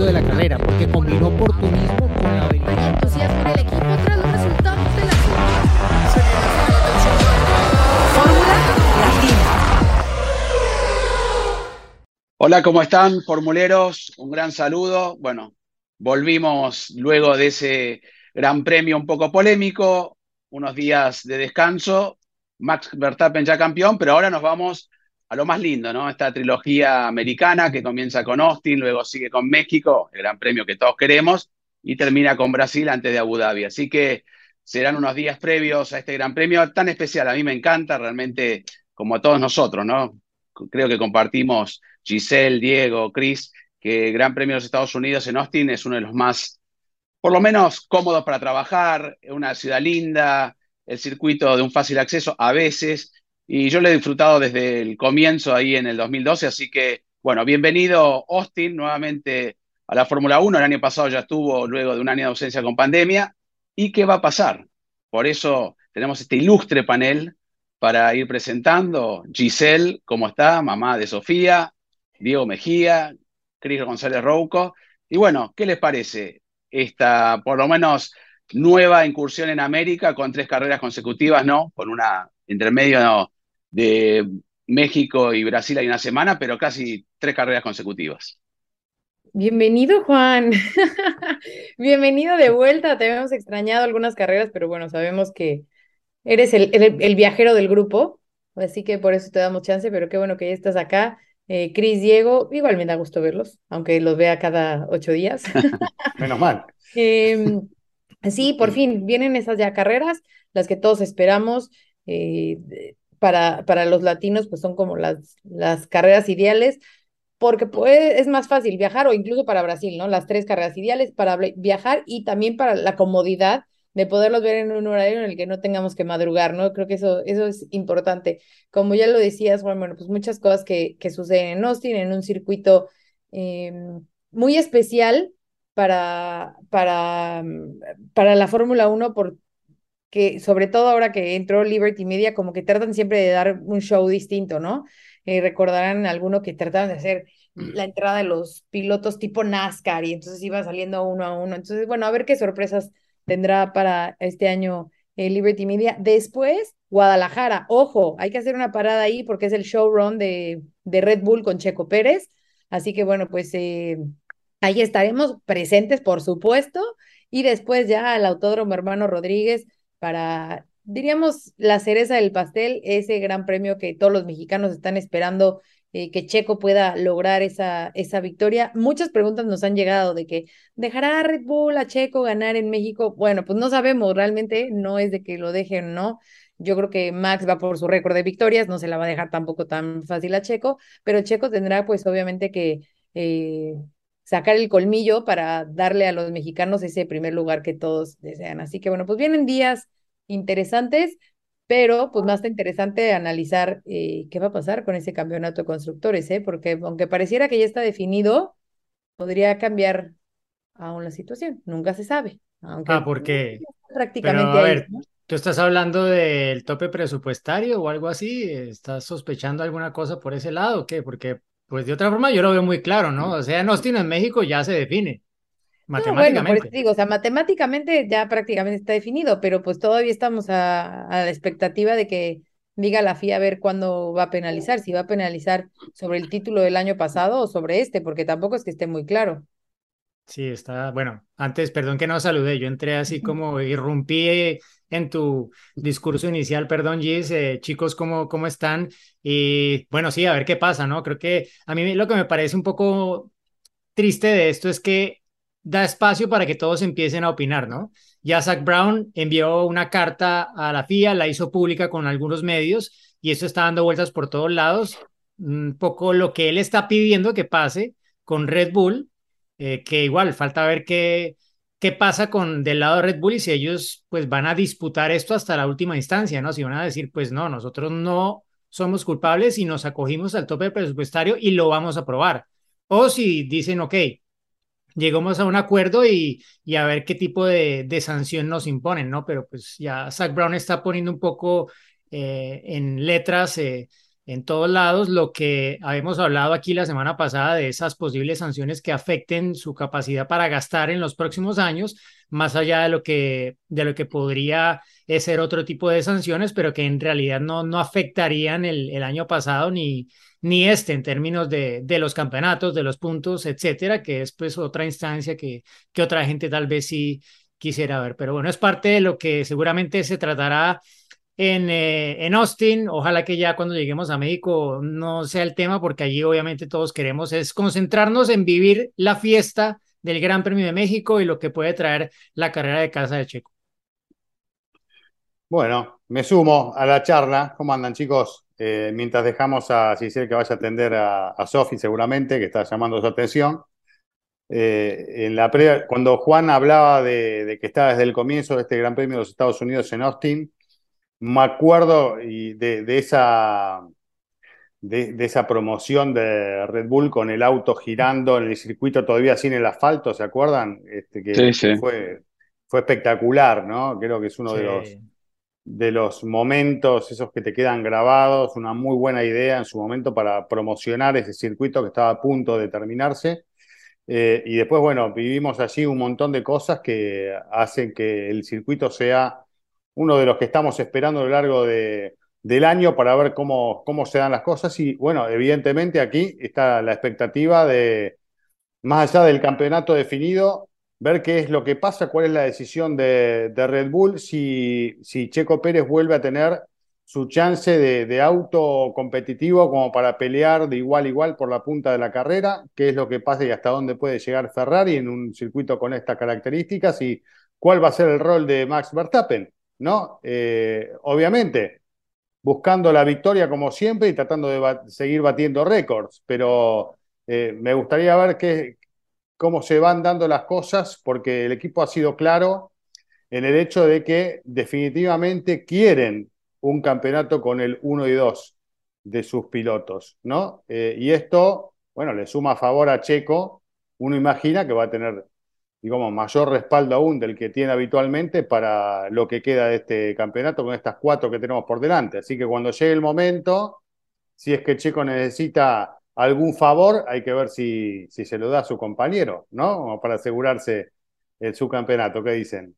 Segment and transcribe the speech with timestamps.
[0.00, 2.78] éxito de la carrera, porque combinó oportunismo con la habilidad.
[2.78, 5.12] Hay entusiasmo en el equipo tras los resultados de la
[8.14, 8.54] Fórmula
[9.00, 9.38] Latina.
[12.38, 14.12] Hola, ¿cómo están, formuleros?
[14.16, 15.16] Un gran saludo.
[15.18, 15.54] Bueno,
[15.98, 18.00] volvimos luego de ese
[18.34, 20.16] gran premio un poco polémico,
[20.50, 22.18] unos días de descanso.
[22.58, 24.90] Max Verstappen ya campeón, pero ahora nos vamos
[25.30, 26.10] a lo más lindo, ¿no?
[26.10, 30.76] Esta trilogía americana que comienza con Austin, luego sigue con México, el gran premio que
[30.76, 31.50] todos queremos,
[31.82, 33.64] y termina con Brasil antes de Abu Dhabi.
[33.64, 34.24] Así que
[34.64, 37.28] serán unos días previos a este gran premio tan especial.
[37.28, 40.20] A mí me encanta realmente, como a todos nosotros, ¿no?
[40.68, 45.36] Creo que compartimos Giselle, Diego, Chris, que el Gran Premio de los Estados Unidos en
[45.36, 46.60] Austin es uno de los más,
[47.20, 52.34] por lo menos, cómodos para trabajar, una ciudad linda, el circuito de un fácil acceso
[52.36, 53.12] a veces,
[53.52, 57.44] y yo lo he disfrutado desde el comienzo ahí en el 2012, así que, bueno,
[57.44, 59.56] bienvenido Austin nuevamente
[59.88, 62.62] a la Fórmula 1, el año pasado ya estuvo luego de un año de ausencia
[62.62, 63.34] con pandemia,
[63.74, 64.68] ¿y qué va a pasar?
[65.10, 67.34] Por eso tenemos este ilustre panel
[67.80, 69.24] para ir presentando.
[69.34, 70.62] Giselle, ¿cómo está?
[70.62, 71.74] Mamá de Sofía,
[72.20, 73.16] Diego Mejía,
[73.58, 74.76] Cris González Rouco.
[75.08, 78.14] Y bueno, ¿qué les parece esta, por lo menos,
[78.52, 81.72] nueva incursión en América con tres carreras consecutivas, ¿no?
[81.74, 83.32] Con una intermedio.
[83.70, 84.28] De
[84.66, 88.38] México y Brasil hay una semana, pero casi tres carreras consecutivas.
[89.32, 90.50] Bienvenido, Juan.
[91.78, 92.98] Bienvenido de vuelta.
[92.98, 95.64] Te habíamos extrañado algunas carreras, pero bueno, sabemos que
[96.24, 98.20] eres el, el, el, viajero del grupo,
[98.56, 101.18] así que por eso te damos chance, pero qué bueno que ya estás acá.
[101.48, 105.42] Eh, Cris, Diego, igual me da gusto verlos, aunque los vea cada ocho días.
[106.18, 106.64] Menos mal.
[106.94, 107.60] eh,
[108.30, 111.70] sí, por fin, vienen esas ya carreras, las que todos esperamos.
[112.06, 112.58] Eh,
[113.20, 116.80] para, para los latinos, pues son como las, las carreras ideales,
[117.38, 120.08] porque pues, es más fácil viajar, o incluso para Brasil, ¿no?
[120.08, 124.72] Las tres carreras ideales para viajar y también para la comodidad de poderlos ver en
[124.72, 126.72] un horario en el que no tengamos que madrugar, ¿no?
[126.72, 128.40] Creo que eso, eso es importante.
[128.70, 132.12] Como ya lo decías, Juan, bueno, pues muchas cosas que, que suceden en Austin, en
[132.12, 132.88] un circuito
[133.32, 133.72] eh,
[134.30, 135.32] muy especial
[135.74, 137.42] para, para,
[138.14, 139.14] para la Fórmula 1,
[140.10, 143.80] porque sobre todo ahora que entró Liberty Media, como que tratan siempre de dar un
[143.80, 144.84] show distinto, ¿no?
[145.24, 150.14] Eh, recordarán alguno que trataban de hacer la entrada de los pilotos tipo NASCAR y
[150.14, 151.54] entonces iba saliendo uno a uno.
[151.54, 152.90] Entonces, bueno, a ver qué sorpresas
[153.24, 155.96] tendrá para este año eh, Liberty Media.
[156.00, 157.66] Después, Guadalajara.
[157.68, 161.44] Ojo, hay que hacer una parada ahí porque es el showrun de, de Red Bull
[161.44, 162.30] con Checo Pérez.
[162.68, 163.98] Así que bueno, pues eh,
[164.60, 166.80] ahí estaremos presentes, por supuesto.
[167.30, 169.66] Y después ya al Autódromo Hermano Rodríguez
[170.00, 175.62] para, diríamos, la cereza del pastel, ese gran premio que todos los mexicanos están esperando
[175.92, 178.72] eh, que Checo pueda lograr esa, esa victoria.
[178.74, 183.14] Muchas preguntas nos han llegado de que dejará Red Bull a Checo ganar en México.
[183.14, 186.18] Bueno, pues no sabemos realmente, no es de que lo dejen, ¿no?
[186.58, 189.08] Yo creo que Max va por su récord de victorias, no se la va a
[189.08, 192.80] dejar tampoco tan fácil a Checo, pero Checo tendrá pues obviamente que
[193.14, 193.74] eh,
[194.30, 198.60] sacar el colmillo para darle a los mexicanos ese primer lugar que todos desean.
[198.60, 199.88] Así que bueno, pues vienen días
[200.28, 201.18] interesantes
[201.66, 206.28] pero pues más interesante analizar eh, qué va a pasar con ese campeonato de constructores,
[206.32, 206.40] ¿eh?
[206.40, 208.56] porque aunque pareciera que ya está definido,
[209.14, 210.14] podría cambiar
[210.74, 212.40] aún la situación, nunca se sabe.
[212.60, 213.60] Aunque ah, porque
[213.94, 214.88] prácticamente Pero, a ver,
[215.26, 218.50] ¿tú estás hablando del tope presupuestario o algo así?
[218.50, 221.04] ¿Estás sospechando alguna cosa por ese lado o qué?
[221.04, 221.38] Porque
[221.70, 223.30] pues de otra forma yo lo veo muy claro, ¿no?
[223.30, 225.22] O sea, en Austin, en México, ya se define.
[225.86, 226.40] Matemáticamente.
[226.40, 231.06] No, bueno, digo, o sea, matemáticamente ya prácticamente está definido, pero pues todavía estamos a,
[231.06, 232.42] a, la expectativa de que
[232.74, 236.28] diga la FIA a ver cuándo va a penalizar, si va a penalizar sobre el
[236.28, 239.44] título del año pasado o sobre este, porque tampoco es que esté muy claro.
[240.26, 244.58] Sí, está, bueno, antes, perdón que no saludé, yo entré así como irrumpí
[244.90, 248.88] en tu discurso inicial, perdón, Gis, eh, chicos, ¿cómo, ¿cómo están?
[249.22, 251.02] Y bueno, sí, a ver qué pasa, ¿no?
[251.02, 253.30] Creo que a mí lo que me parece un poco
[253.94, 255.18] triste de esto es que
[255.62, 257.92] da espacio para que todos empiecen a opinar, ¿no?
[258.22, 263.16] Ya Zach Brown envió una carta a la FIA, la hizo pública con algunos medios
[263.20, 264.98] y eso está dando vueltas por todos lados.
[265.38, 267.94] Un poco lo que él está pidiendo que pase
[268.24, 269.10] con Red Bull,
[269.58, 271.36] eh, que igual falta ver qué,
[271.80, 275.10] qué pasa con del lado de Red Bull y si ellos pues van a disputar
[275.10, 276.52] esto hasta la última instancia, ¿no?
[276.52, 280.70] Si van a decir, pues no, nosotros no somos culpables y nos acogimos al tope
[280.70, 282.46] presupuestario y lo vamos a probar.
[282.88, 283.94] O si dicen, ok,
[284.94, 289.10] llegamos a un acuerdo y, y a ver qué tipo de, de, sanción nos imponen,
[289.10, 289.24] ¿no?
[289.24, 291.70] Pero pues ya Zach Brown está poniendo un poco
[292.10, 293.88] eh, en letras eh,
[294.32, 298.80] en todos lados, lo que habíamos hablado aquí la semana pasada de esas posibles sanciones
[298.80, 301.96] que afecten su capacidad para gastar en los próximos años,
[302.28, 304.82] más allá de lo que, de lo que podría
[305.18, 309.26] ser otro tipo de sanciones, pero que en realidad no, no afectarían el, el año
[309.26, 310.06] pasado ni,
[310.42, 314.56] ni este en términos de, de, los campeonatos, de los puntos, etcétera, que es pues
[314.58, 317.20] otra instancia que, que otra gente tal vez sí
[317.58, 318.14] quisiera ver.
[318.14, 320.80] Pero bueno, es parte de lo que seguramente se tratará
[321.40, 322.86] en, eh, en Austin.
[322.90, 326.92] Ojalá que ya cuando lleguemos a México no sea el tema, porque allí obviamente todos
[326.92, 331.48] queremos es concentrarnos en vivir la fiesta del Gran Premio de México y lo que
[331.48, 333.50] puede traer la carrera de casa de Checo.
[335.48, 337.54] Bueno, me sumo a la charla.
[337.56, 338.44] ¿Cómo andan, chicos?
[338.58, 342.64] Eh, mientras dejamos a Cisel que vaya a atender a, a Sofi, seguramente, que está
[342.64, 343.62] llamando su atención.
[344.50, 345.50] Eh, en la
[345.88, 349.20] cuando Juan hablaba de, de, que estaba desde el comienzo de este Gran Premio de
[349.20, 350.52] los Estados Unidos en Austin,
[351.20, 353.86] me acuerdo y de, de esa,
[354.80, 359.36] de, de, esa promoción de Red Bull con el auto girando en el circuito todavía
[359.36, 360.80] sin el asfalto, ¿se acuerdan?
[360.90, 361.76] Este, que sí, sí.
[361.76, 362.22] Fue,
[362.66, 363.98] fue espectacular, ¿no?
[363.98, 364.56] Creo que es uno sí.
[364.56, 364.98] de, los,
[365.64, 370.14] de los momentos, esos que te quedan grabados, una muy buena idea en su momento
[370.14, 373.44] para promocionar ese circuito que estaba a punto de terminarse.
[374.06, 378.90] Eh, y después, bueno, vivimos allí un montón de cosas que hacen que el circuito
[378.90, 379.44] sea
[380.00, 383.82] uno de los que estamos esperando a lo largo de, del año para ver cómo,
[383.84, 384.78] cómo se dan las cosas.
[384.80, 388.18] Y bueno, evidentemente aquí está la expectativa de,
[388.82, 390.68] más allá del campeonato definido,
[390.98, 395.28] ver qué es lo que pasa, cuál es la decisión de, Red Bull, si, si,
[395.30, 396.62] Checo Pérez vuelve a tener
[397.04, 401.62] su chance de, de, auto competitivo como para pelear de igual a igual por la
[401.62, 404.96] punta de la carrera, qué es lo que pasa y hasta dónde puede llegar Ferrari
[404.96, 407.22] en un circuito con estas características y
[407.58, 409.52] cuál va a ser el rol de Max Verstappen.
[409.80, 410.20] ¿No?
[410.22, 411.82] Eh, obviamente,
[412.42, 416.96] buscando la victoria como siempre y tratando de seguir batiendo récords, pero
[417.26, 418.78] eh, me gustaría ver qué,
[419.36, 422.72] cómo se van dando las cosas, porque el equipo ha sido claro
[423.30, 426.30] en el hecho de que definitivamente quieren
[426.60, 428.56] un campeonato con el 1 y 2
[429.04, 430.64] de sus pilotos, ¿no?
[430.68, 433.62] Eh, y esto, bueno, le suma a favor a Checo,
[433.98, 435.24] uno imagina que va a tener
[435.82, 440.64] digamos, mayor respaldo aún del que tiene habitualmente para lo que queda de este campeonato
[440.64, 442.18] con estas cuatro que tenemos por delante.
[442.18, 443.78] Así que cuando llegue el momento,
[444.34, 448.60] si es que Checo necesita algún favor, hay que ver si, si se lo da
[448.60, 449.98] a su compañero, ¿no?
[450.02, 450.90] Para asegurarse
[451.38, 452.22] el subcampeonato.
[452.22, 452.76] ¿Qué dicen?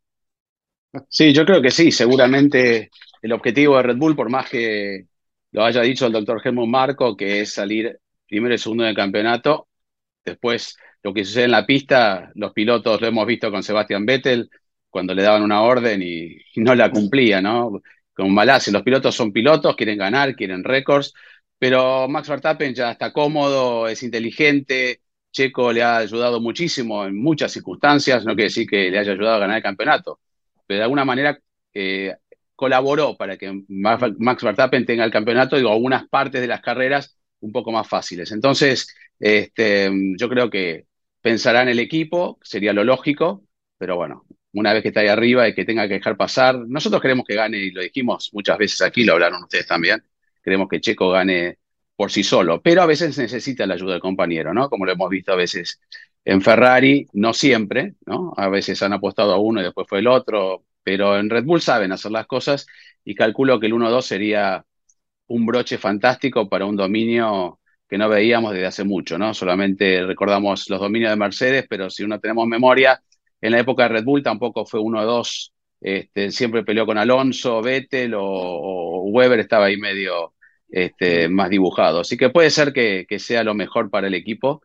[1.08, 1.90] Sí, yo creo que sí.
[1.90, 2.90] Seguramente
[3.20, 5.06] el objetivo de Red Bull, por más que
[5.50, 7.98] lo haya dicho el doctor Helmut Marco, que es salir
[8.28, 9.68] primero y segundo del campeonato,
[10.24, 14.50] después lo que sucede en la pista, los pilotos lo hemos visto con Sebastian Vettel,
[14.90, 17.80] cuando le daban una orden y, no la cumplía, ¿no?
[18.14, 21.14] Con Malasia, los pilotos son pilotos, quieren ganar, quieren récords,
[21.58, 25.00] pero Max Verstappen ya está cómodo, es inteligente,
[25.32, 29.36] Checo le ha ayudado muchísimo en muchas circunstancias, no quiere decir que le haya ayudado
[29.36, 30.20] a ganar el campeonato,
[30.66, 31.38] pero de alguna manera
[31.72, 32.14] eh,
[32.54, 37.50] colaboró para que Max Verstappen tenga el campeonato y algunas partes de las carreras un
[37.50, 38.30] poco más fáciles.
[38.30, 40.86] Entonces, este, yo creo que
[41.22, 43.44] pensará en el equipo, sería lo lógico,
[43.78, 47.00] pero bueno, una vez que está ahí arriba y que tenga que dejar pasar, nosotros
[47.00, 50.04] queremos que gane, y lo dijimos muchas veces aquí, lo hablaron ustedes también,
[50.42, 51.58] queremos que Checo gane
[51.96, 54.68] por sí solo, pero a veces necesita la ayuda del compañero, ¿no?
[54.68, 55.80] Como lo hemos visto a veces
[56.24, 58.32] en Ferrari, no siempre, ¿no?
[58.36, 61.60] A veces han apostado a uno y después fue el otro, pero en Red Bull
[61.60, 62.66] saben hacer las cosas
[63.04, 64.64] y calculo que el 1-2 sería
[65.28, 67.60] un broche fantástico para un dominio
[67.92, 69.34] que no veíamos desde hace mucho, ¿no?
[69.34, 73.02] Solamente recordamos los dominios de Mercedes, pero si uno tenemos memoria,
[73.38, 76.96] en la época de Red Bull tampoco fue uno o dos, este, siempre peleó con
[76.96, 80.32] Alonso, Vettel o, o, Weber estaba ahí medio
[80.70, 82.00] este, más dibujado.
[82.00, 84.62] Así que puede ser que, que sea lo mejor para el equipo,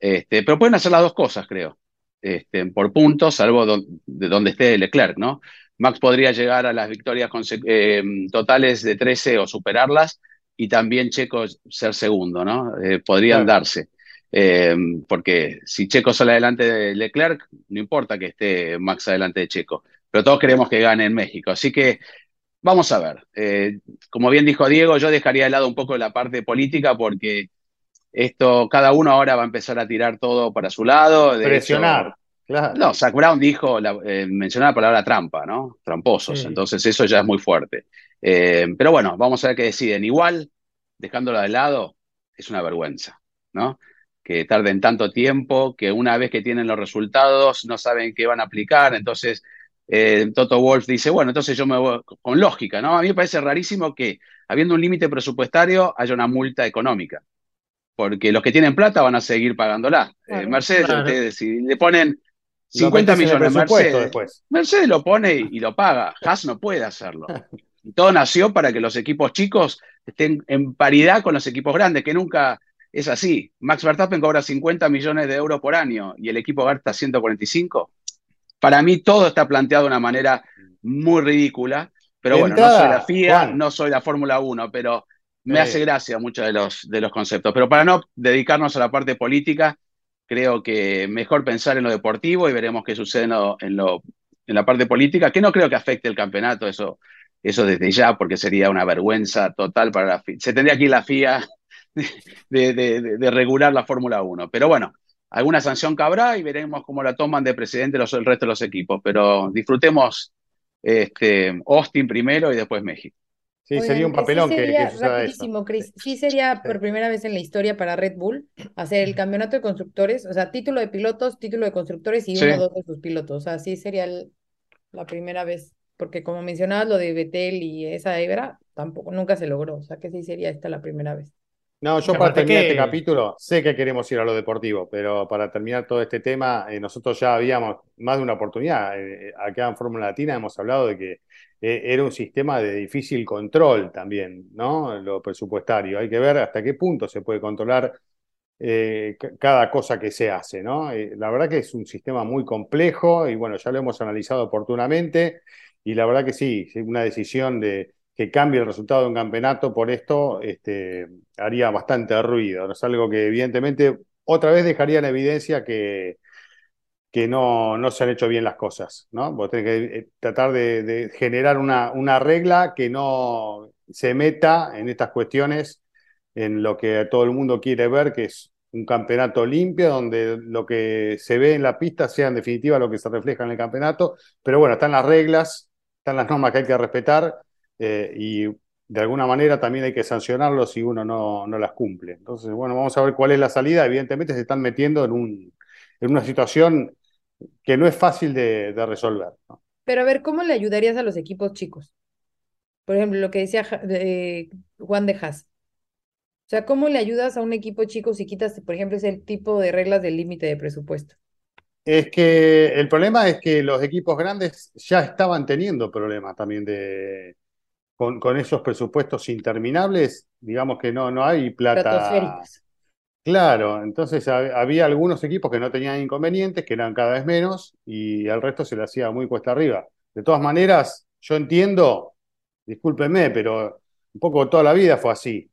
[0.00, 1.78] este, pero pueden hacer las dos cosas, creo,
[2.20, 3.66] este, por puntos, salvo
[4.04, 5.40] de donde esté Leclerc, ¿no?
[5.78, 7.30] Max podría llegar a las victorias
[7.68, 8.02] eh,
[8.32, 10.20] totales de 13 o superarlas,
[10.56, 12.74] y también Checo ser segundo, ¿no?
[12.82, 13.58] Eh, podrían claro.
[13.58, 13.88] darse.
[14.30, 14.76] Eh,
[15.08, 19.84] porque si Checo sale adelante de Leclerc, no importa que esté Max adelante de Checo,
[20.10, 21.50] pero todos queremos que gane en México.
[21.50, 22.00] Así que
[22.62, 23.26] vamos a ver.
[23.34, 23.78] Eh,
[24.10, 27.50] como bien dijo Diego, yo dejaría de lado un poco la parte política porque
[28.12, 31.36] esto, cada uno ahora va a empezar a tirar todo para su lado.
[31.36, 32.06] De Presionar.
[32.06, 32.74] Hecho, claro.
[32.76, 35.78] No, Zach Brown dijo, la, eh, mencionó la palabra trampa, ¿no?
[35.84, 36.40] Tramposos.
[36.40, 36.46] Sí.
[36.46, 37.86] Entonces eso ya es muy fuerte.
[38.26, 40.02] Eh, pero bueno, vamos a ver qué deciden.
[40.02, 40.50] Igual,
[40.96, 41.94] dejándolo de lado,
[42.34, 43.20] es una vergüenza,
[43.52, 43.78] ¿no?
[44.22, 48.40] Que tarden tanto tiempo, que una vez que tienen los resultados no saben qué van
[48.40, 48.94] a aplicar.
[48.94, 49.42] Entonces,
[49.86, 52.96] eh, Toto Wolf dice, bueno, entonces yo me voy con lógica, ¿no?
[52.96, 57.22] A mí me parece rarísimo que habiendo un límite presupuestario, haya una multa económica.
[57.94, 60.10] Porque los que tienen plata van a seguir pagándola.
[60.26, 62.18] Eh, Mercedes, si le ponen
[62.68, 64.44] 50 millones Mercedes, después.
[64.48, 66.14] Mercedes lo pone y, lo paga.
[66.22, 67.26] Haas no puede hacerlo.
[67.84, 72.02] Y todo nació para que los equipos chicos estén en paridad con los equipos grandes,
[72.02, 72.60] que nunca
[72.92, 73.52] es así.
[73.60, 77.90] Max Verstappen cobra 50 millones de euros por año y el equipo gasta 145.
[78.58, 80.42] Para mí todo está planteado de una manera
[80.82, 85.06] muy ridícula, pero bueno, no soy la FIA, no soy la Fórmula 1, pero
[85.44, 87.52] me hace gracia muchos de los, de los conceptos.
[87.52, 89.76] Pero para no dedicarnos a la parte política,
[90.26, 94.64] creo que mejor pensar en lo deportivo y veremos qué sucede en, lo, en, la
[94.64, 96.98] parte política, que no creo que afecte el campeonato, eso,
[97.44, 100.36] eso desde ya, porque sería una vergüenza total para la FIA.
[100.40, 101.44] Se tendría aquí la FIA
[102.48, 104.50] de, de, regular la Fórmula 1.
[104.50, 104.94] Pero bueno,
[105.30, 108.62] alguna sanción cabrá y veremos cómo la toman de presidente los, el resto de los
[108.62, 109.00] equipos.
[109.04, 110.32] Pero disfrutemos
[110.82, 113.16] este, Austin primero y después México.
[113.64, 115.92] Sí, sería un papelón que, rapidísimo, Chris.
[115.96, 118.46] Sí sería por primera vez en la historia para Red Bull
[118.76, 122.56] hacer el campeonato de constructores, o sea, título de pilotos, título de constructores y uno
[122.56, 123.38] o dos de sus pilotos.
[123.38, 124.06] O sea, sí sería
[124.92, 129.46] la primera vez, porque como mencionabas lo de Betel y esa Ibera, tampoco, nunca se
[129.46, 129.76] logró.
[129.76, 131.32] O sea, que sí sería esta la primera vez.
[131.80, 135.52] No, yo para terminar este capítulo, sé que queremos ir a lo deportivo, pero para
[135.52, 138.98] terminar todo este tema, eh, nosotros ya habíamos más de una oportunidad.
[138.98, 141.12] Eh, acá en Fórmula Latina hemos hablado de que
[141.60, 144.98] eh, era un sistema de difícil control también, ¿no?
[144.98, 145.98] Lo presupuestario.
[145.98, 147.92] Hay que ver hasta qué punto se puede controlar
[149.38, 150.90] cada cosa que se hace, ¿no?
[150.92, 155.42] la verdad que es un sistema muy complejo y bueno, ya lo hemos analizado oportunamente
[155.84, 159.74] y la verdad que sí, una decisión de que cambie el resultado de un campeonato
[159.74, 162.70] por esto este, haría bastante ruido.
[162.72, 166.18] Es algo que evidentemente otra vez dejaría en evidencia que,
[167.14, 169.08] que no, no se han hecho bien las cosas.
[169.12, 169.32] ¿no?
[169.32, 174.88] Vos tenés que eh, tratar de, generar una, una, regla que no se meta en
[174.88, 175.82] estas cuestiones,
[176.34, 180.66] en lo que todo el mundo quiere ver, que es un campeonato limpio, donde lo
[180.66, 183.56] que se ve en la pista sea en definitiva lo que se refleja en el
[183.58, 184.16] campeonato.
[184.42, 185.70] Pero bueno, están las reglas,
[186.04, 187.40] están las normas que hay que respetar
[187.78, 192.12] eh, y de alguna manera también hay que sancionarlo si uno no, no, las cumple.
[192.12, 193.86] Entonces, bueno, vamos a ver cuál es la salida.
[193.86, 195.54] Evidentemente se están metiendo en, un,
[196.00, 196.94] en una situación
[197.62, 199.30] que no es fácil de, resolver.
[199.84, 201.94] Pero a ver, ¿cómo le ayudarías a los equipos chicos?
[202.84, 203.64] Por ejemplo, lo que decía
[204.76, 205.46] Juan de Haas.
[206.44, 209.58] O sea, ¿cómo le ayudas a un equipo chico si quitas, por ejemplo, ese tipo
[209.58, 211.16] de reglas del límite de presupuesto?
[211.84, 217.36] Es que el problema es que los equipos grandes ya estaban teniendo problemas también de,
[217.94, 222.40] con, esos presupuestos interminables, digamos que no, no hay plata.
[223.22, 228.28] Claro, entonces había algunos equipos que no tenían inconvenientes, que eran cada vez menos, y
[228.28, 229.86] al resto se le hacía muy cuesta arriba.
[230.14, 232.14] De todas maneras, yo entiendo,
[232.66, 233.80] discúlpenme, pero
[234.12, 235.50] un poco toda la vida fue así.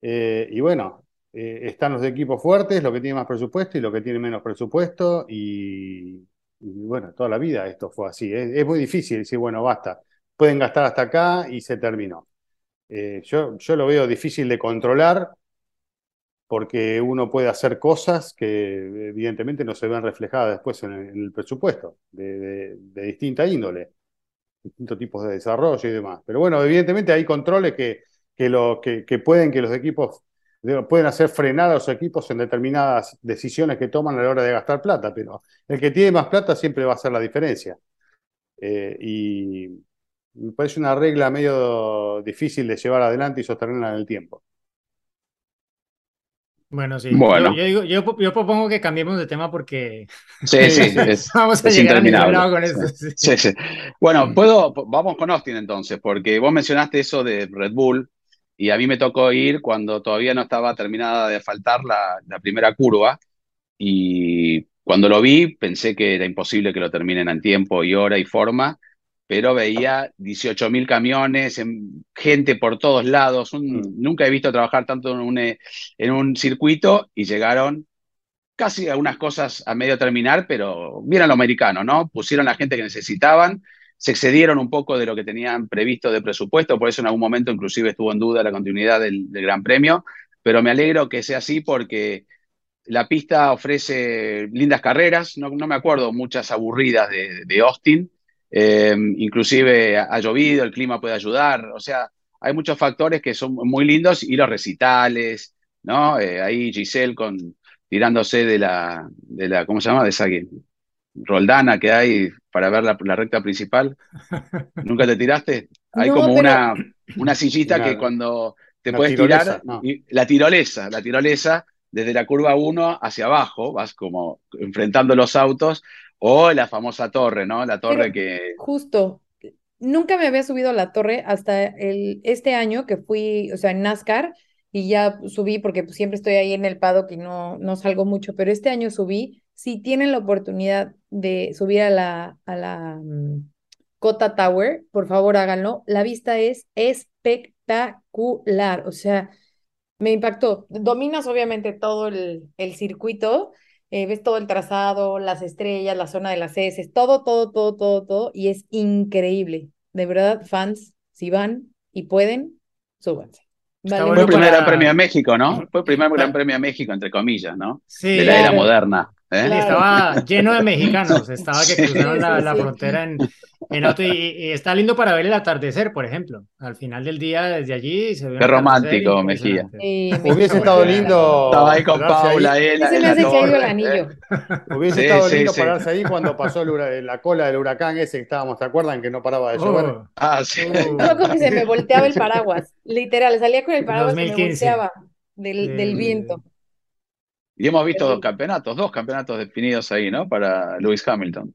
[0.00, 1.03] Eh, y bueno,
[1.34, 4.42] eh, están los equipos fuertes, los que tienen más presupuesto y los que tienen menos
[4.42, 6.26] presupuesto, y,
[6.60, 8.32] bueno, toda la vida esto fue así.
[8.32, 10.00] es muy difícil decir, bueno, basta
[10.36, 12.28] pueden gastar hasta acá y se terminó.
[12.88, 15.30] Eh, yo, yo lo veo difícil de controlar
[16.46, 21.98] porque uno puede hacer cosas que evidentemente no se ven reflejadas después en el, presupuesto,
[22.12, 23.92] de, distinta índole,
[24.62, 26.22] distintos tipos de desarrollo y demás.
[26.26, 28.04] Pero bueno, evidentemente hay controles que,
[28.36, 30.22] que, lo, que, que pueden que los equipos
[30.88, 34.52] pueden hacer frenar a los equipos en determinadas decisiones que toman a la hora de
[34.52, 37.76] gastar plata, pero el que tiene más plata siempre va a hacer la diferencia.
[38.56, 39.68] Eh, y,
[40.36, 44.42] me parece una regla medio difícil de llevar adelante y sostenerla en el tiempo.
[46.70, 47.10] Bueno, sí.
[47.12, 47.54] Bueno.
[47.54, 50.08] Yo, yo, propongo que cambiemos de tema porque
[50.42, 50.92] sí, sí,
[51.34, 51.98] vamos a llegar
[52.34, 52.88] a con esto.
[53.14, 53.36] Sí.
[53.36, 53.54] sí.
[54.00, 58.10] Bueno, puedo, vamos con Austin entonces, porque vos mencionaste eso de Red Bull
[58.56, 62.38] y a mí me tocó ir cuando todavía no estaba terminada de faltar la, la
[62.40, 63.18] primera curva
[63.78, 68.18] y cuando lo vi pensé que era imposible que lo terminen en tiempo y hora
[68.18, 68.78] y forma
[69.26, 71.60] pero veía 18.000 camiones,
[72.14, 73.54] gente por todos lados.
[73.54, 74.00] Mm.
[74.00, 75.58] Nunca he visto trabajar tanto en un, eh,
[75.98, 77.86] en un circuito y llegaron
[78.56, 82.08] casi algunas cosas a medio terminar, pero bien lo americano, ¿no?
[82.08, 83.62] Pusieron la gente que necesitaban,
[84.04, 87.20] se excedieron un poco de lo que tenían previsto de presupuesto, por eso en algún
[87.20, 90.04] momento inclusive estuvo en duda la continuidad del, Gran Premio,
[90.42, 92.26] pero me alegro que sea así porque
[92.84, 98.10] la pista ofrece lindas carreras, no, me acuerdo muchas aburridas de, de Austin,
[98.50, 102.10] eh, inclusive ha llovido, el clima puede ayudar, o sea,
[102.42, 106.20] hay muchos factores que son muy lindos y los recitales, ¿no?
[106.20, 107.38] Eh, ahí Giselle con,
[107.88, 110.02] tirándose de la, de la, ¿cómo se llama?
[110.02, 110.26] De esa
[111.14, 113.96] roldana que hay para ver la, recta principal.
[114.84, 115.68] ¿Nunca te tiraste?
[115.92, 116.74] Hay como una,
[117.16, 119.80] una sillita que cuando te puedes tirolesa, tirar, no.
[119.82, 125.36] y la tirolesa, la tirolesa desde la curva 1 hacia abajo, vas como enfrentando los
[125.36, 125.82] autos,
[126.18, 127.64] o la famosa torre, ¿no?
[127.66, 128.54] La torre Pero- que...
[128.58, 129.22] Justo,
[129.78, 133.70] nunca me había subido a la torre hasta el, este año que fui, o sea,
[133.70, 134.34] en NASCAR,
[134.72, 138.04] y ya subí porque pues, siempre estoy ahí en el paddock y no, no salgo
[138.04, 139.43] mucho, pero este año subí.
[139.54, 143.50] Si tienen la oportunidad de subir a la, a la mm,
[143.98, 145.82] Cota Tower, por favor háganlo.
[145.86, 149.30] La vista es espectacular, o sea,
[149.98, 150.66] me impactó.
[150.68, 153.52] Dominas obviamente todo el, el circuito,
[153.90, 157.76] eh, ves todo el trazado, las estrellas, la zona de las heces, todo, todo, todo,
[157.76, 159.68] todo, todo, y es increíble.
[159.92, 162.60] De verdad, fans, si van y pueden,
[162.98, 163.42] súbanse.
[163.82, 165.66] Vale Fue el primer para- Gran Premio de México, ¿no?
[165.70, 167.82] Fue el primer Gran Premio de México, entre comillas, ¿no?
[167.86, 169.10] Sí, De la era moderna.
[169.34, 169.46] ¿Eh?
[169.46, 169.60] Claro.
[169.60, 171.82] estaba lleno de mexicanos, estaba que Sí.
[171.82, 172.60] cruzaron la, Sí, la sí.
[172.60, 173.18] frontera en,
[173.70, 176.44] en auto y, y está lindo para ver el atardecer, por ejemplo.
[176.58, 179.78] Al final del día, desde allí se ve Qué romántico, impresionante.
[179.80, 181.50] Sí, Hubiese estado lindo.
[181.52, 182.32] Estaba ahí con pararse ahí.
[182.34, 183.64] Paula, él, en me la hace caído el torre, ¿eh?
[183.70, 184.08] anillo.
[184.76, 185.60] Hubiese Sí, estado sí, lindo sí.
[185.60, 189.00] pararse ahí cuando pasó el la cola del huracán ese que estábamos, ¿te acuerdan?
[189.02, 189.84] Que no paraba de llover.
[189.86, 190.62] Oh, Ah, sí.
[190.66, 194.64] uh, que se me volteaba el paraguas, literal, salía con el paraguas y me 2015.
[194.66, 194.92] volteaba
[195.36, 196.42] del, viento.
[197.56, 200.28] Y hemos visto dos campeonatos, dos campeonatos definidos ahí, ¿no?
[200.28, 201.54] Para Lewis Hamilton.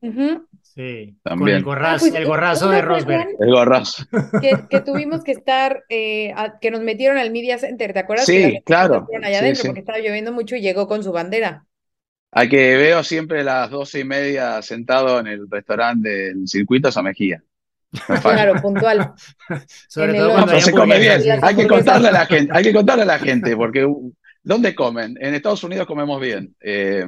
[0.61, 1.57] Sí, con También.
[1.57, 3.27] el gorrazo, Ah, pues, el gorrazo ¿no de Rosberg.
[3.39, 4.05] El gorrazo.
[4.41, 8.25] que, que tuvimos que estar, eh, a- que nos metieron al Media Center, ¿te acuerdas?
[8.25, 9.07] Sí, que claro.
[9.21, 9.67] allá Sí, adentro sí.
[9.67, 11.65] porque estaba lloviendo mucho y llegó con su bandera.
[12.31, 16.89] Al que veo siempre a las doce y media sentado en el restaurante del circuito
[16.95, 17.43] a Mejía.
[18.07, 18.21] No.
[18.21, 19.13] Claro, puntual.
[19.89, 21.21] Sobre En todo cuando No, se come bien.
[21.41, 23.87] Hay que contarle a la gente, hay que contarle a la gente, porque
[24.49, 25.15] ¿dónde comen?
[25.21, 26.55] En Estados Unidos comemos bien.
[26.59, 27.05] Eh,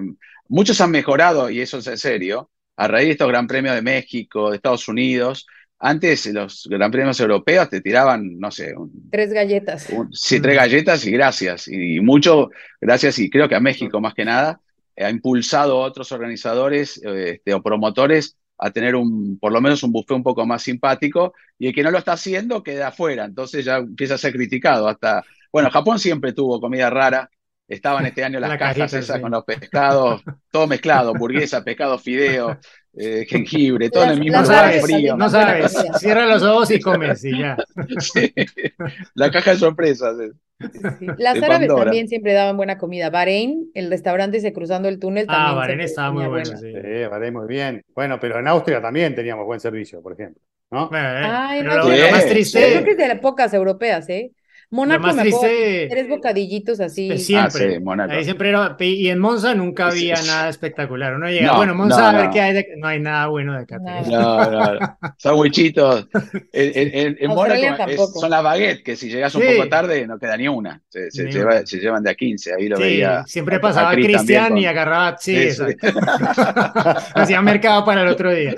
[0.48, 3.82] muchos han mejorado, y eso es en serio, a raíz de estos Gran Premios de
[3.82, 5.48] México, de Estados Unidos.
[5.80, 9.90] Antes los Gran Premios europeos te tiraban, no sé, un, Tres galletas.
[9.90, 11.68] un- sí, tres galletas y gracias.
[11.68, 14.62] Y mucho gracias, y creo que a México más que nada,
[14.98, 19.92] ha impulsado a otros organizadores este, o promotores a tener un, por lo menos un
[19.92, 23.66] buffet un poco más simpático, y el que no lo está haciendo queda afuera, entonces
[23.66, 24.88] ya empieza a ser criticado.
[24.88, 27.28] Hasta, bueno, Japón siempre tuvo comida rara,
[27.74, 29.22] estaban este año las La cajas cajita, esas sí.
[29.22, 32.60] con los pescados, todo mezclado, hamburguesa, pescado, fideo,
[32.94, 35.16] eh, jengibre, todo en el mismo lugar sabes, frío.
[35.16, 35.74] no sabes.
[35.96, 37.58] Cierra los ojos y comes y ya.
[38.00, 38.34] Sí.
[39.16, 40.16] La caja de sorpresas.
[40.20, 40.32] eh.
[41.00, 41.16] Sí.
[41.18, 41.86] Las árabes Pandora.
[41.86, 43.10] también siempre daban buena comida.
[43.10, 46.72] Bahrein, el restaurante ese cruzando el túnel Ah, también Bahrein siempre estaba muy bueno, sí.
[46.72, 47.84] Sí, vale, muy bien.
[47.96, 50.42] Bueno, pero en Austria también teníamos buen servicio, por ejemplo.
[50.70, 50.86] ¿no?
[50.94, 52.30] Eh, Ay, pero no, lo, lo más sí.
[52.52, 54.32] Yo creo triste, que es de las pocas europeas, ¿eh?
[54.72, 57.08] Mónaco me tres bocadillitos así.
[57.10, 57.76] pues, Ah, siempre.
[57.76, 58.14] sí, Mónaco.
[58.14, 60.28] Ahí siempre era, y en Monza nunca había sí.
[60.28, 61.14] nada espectacular.
[61.14, 62.32] Uno llega, No, bueno, Monza no, a ver no.
[62.32, 63.80] qué hay de, no hay nada bueno de acá.
[63.80, 64.02] Nada.
[64.10, 64.98] No, no, no.
[66.54, 69.48] En, en- Mónaco es- son las baguettes, que si llegas un Sí.
[69.56, 70.82] poco tarde no queda ni una.
[70.90, 71.66] Se, se Ni lleva- una.
[71.66, 72.54] se llevan de a 15.
[72.58, 73.24] Ahí lo Sí, veía.
[73.26, 75.64] siempre a- pasaba Cristian y agarraba, sí, Sí, sí.
[75.64, 76.00] exacto.
[77.16, 78.56] Hacía mercado para el otro día.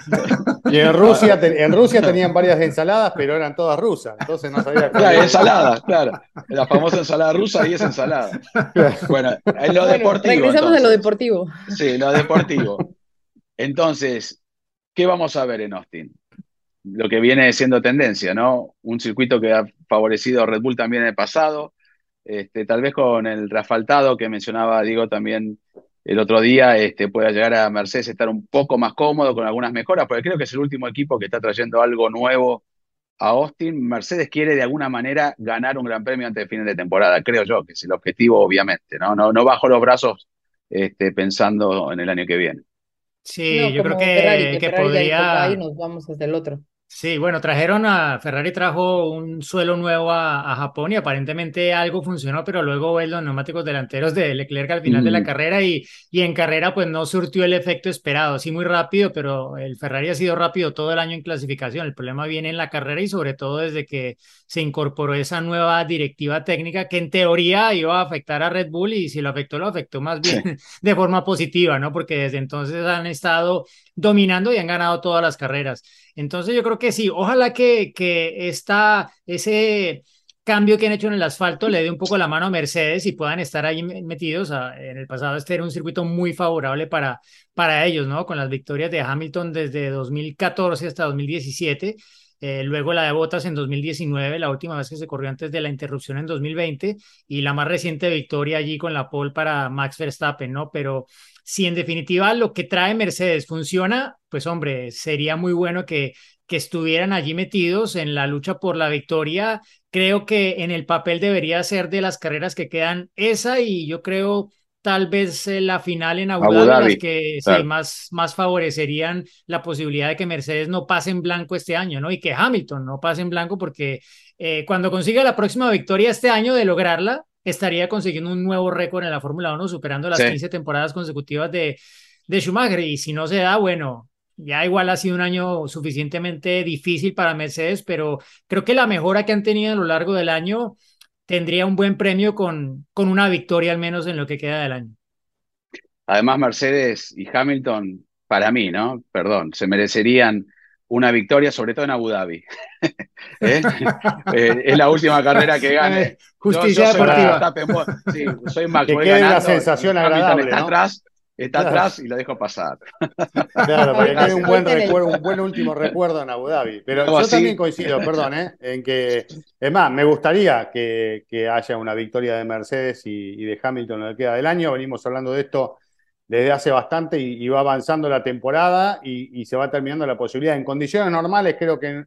[0.65, 4.15] Y en Rusia, en Rusia tenían varias ensaladas, pero eran todas rusas.
[4.19, 5.23] Entonces no sabía cuál Claro, era.
[5.23, 6.23] ensalada, claro.
[6.47, 8.39] La famosa ensalada rusa y es ensalada.
[9.07, 10.45] Bueno, en lo Bueno, deportivo.
[10.45, 10.97] regresamos a lo entonces.
[10.97, 11.47] deportivo.
[11.69, 12.95] Sí, lo deportivo.
[13.57, 14.41] Entonces,
[14.93, 16.13] ¿qué vamos a ver en Austin?
[16.83, 18.75] Lo que viene siendo tendencia, ¿no?
[18.81, 21.73] Un circuito que ha favorecido a Red Bull también en el pasado,
[22.25, 25.59] este, tal vez con el reasfaltado que mencionaba Diego también
[26.05, 29.45] el otro día, este, pueda llegar a Mercedes a estar un poco más cómodo con
[29.47, 32.63] algunas mejoras, porque creo que es el último equipo que está trayendo algo nuevo
[33.23, 33.87] a Austin.
[33.87, 37.43] Mercedes quiere de alguna manera ganar un gran premio antes de final de temporada, creo
[37.43, 39.15] yo, que es el objetivo, obviamente, ¿no?
[39.15, 40.27] No, no bajo los brazos
[40.69, 42.61] este, pensando en el año que viene.
[43.23, 45.43] Sí, No, yo creo que, Ferrari, que Ferrari podría.
[45.43, 46.59] "Ahí nos vamos hasta el otro.
[46.95, 52.03] Sí, bueno, trajeron a Ferrari trajo un suelo nuevo a, a Japón y aparentemente algo
[52.03, 55.83] funcionó, pero luego ves los neumáticos delanteros de Leclerc al final de la carrera y,
[56.11, 58.37] y en carrera pues no surtió el efecto esperado.
[58.37, 61.87] Sí, muy rápido, pero el Ferrari ha sido rápido todo el año en clasificación.
[61.87, 65.83] El problema viene en la carrera y sobre todo desde que se incorporó esa nueva
[65.85, 69.57] directiva técnica que en teoría iba a afectar a Red Bull y si lo afectó,
[69.57, 71.91] lo afectó más bien de forma positiva, ¿no?
[71.91, 75.83] Porque desde entonces han estado dominando y han ganado todas las carreras.
[76.15, 80.03] Entonces yo creo que sí, ojalá que, que esta, ese
[80.43, 83.05] cambio que han hecho en el asfalto le dé un poco la mano a Mercedes
[83.05, 84.51] y puedan estar ahí metidos.
[84.51, 87.19] En el pasado este era un circuito muy favorable para,
[87.53, 88.25] para ellos, ¿no?
[88.25, 91.95] Con las victorias de Hamilton desde 2014 hasta 2017.
[92.41, 95.61] Eh, luego la de Bottas en 2019, la última vez que se corrió antes de
[95.61, 99.97] la interrupción en 2020, y la más reciente victoria allí con la pole para Max
[99.97, 100.69] Verstappen, ¿no?
[100.69, 101.07] Pero
[101.43, 106.13] si en definitiva lo que trae Mercedes funciona, pues hombre, sería muy bueno que,
[106.47, 109.61] que estuvieran allí metidos en la lucha por la victoria
[109.93, 114.01] creo que en el papel debería ser de las carreras que quedan esa y yo
[114.01, 114.49] creo
[114.81, 120.09] tal vez eh, la final en Abu, Dhabi, las que más, más favorecerían la posibilidad
[120.09, 122.09] de que Mercedes no pase en blanco este año, ¿no?
[122.09, 123.99] Y que Hamilton no pase en blanco porque
[124.39, 129.03] eh, cuando consiga la próxima victoria este año de lograrla, estaría consiguiendo un nuevo récord
[129.05, 131.77] en la Fórmula 1, superando las 15 temporadas consecutivas de,
[132.27, 132.79] de Schumacher.
[132.79, 137.33] Y si no se da, bueno, ya igual ha sido un año suficientemente difícil para
[137.35, 140.75] Mercedes, pero creo que la mejora que han tenido a lo largo del año
[141.25, 144.71] tendría un buen premio con, con una victoria al menos en lo que queda del
[144.73, 144.95] año.
[146.05, 149.03] Además, Mercedes y Hamilton, para mí, ¿no?
[149.11, 150.45] Perdón, se merecerían
[150.93, 152.43] una victoria, sobre todo en Abu Dhabi.
[153.41, 153.61] ¿Eh?
[154.33, 156.17] Eh, es la última carrera que gane.
[156.37, 157.53] Justicia deportiva.
[158.13, 161.03] sí, soy Max, que quede la sensación agradable, está atrás
[161.35, 162.77] está atrás y lo dejo pasar.
[163.53, 166.81] Claro, porque hay un buen recuerdo, un buen último recuerdo en Abu Dhabi.
[166.85, 168.53] Pero yo también coincido, perdón, ¿eh?
[168.59, 169.25] en que,
[169.59, 174.11] es más, me gustaría que, haya una victoria de Mercedes y, de Hamilton en lo
[174.15, 174.73] que queda del año.
[174.73, 175.77] Venimos hablando de esto
[176.33, 180.55] desde hace bastante y, va avanzando la temporada y, se va terminando la posibilidad.
[180.55, 182.05] En condiciones normales creo que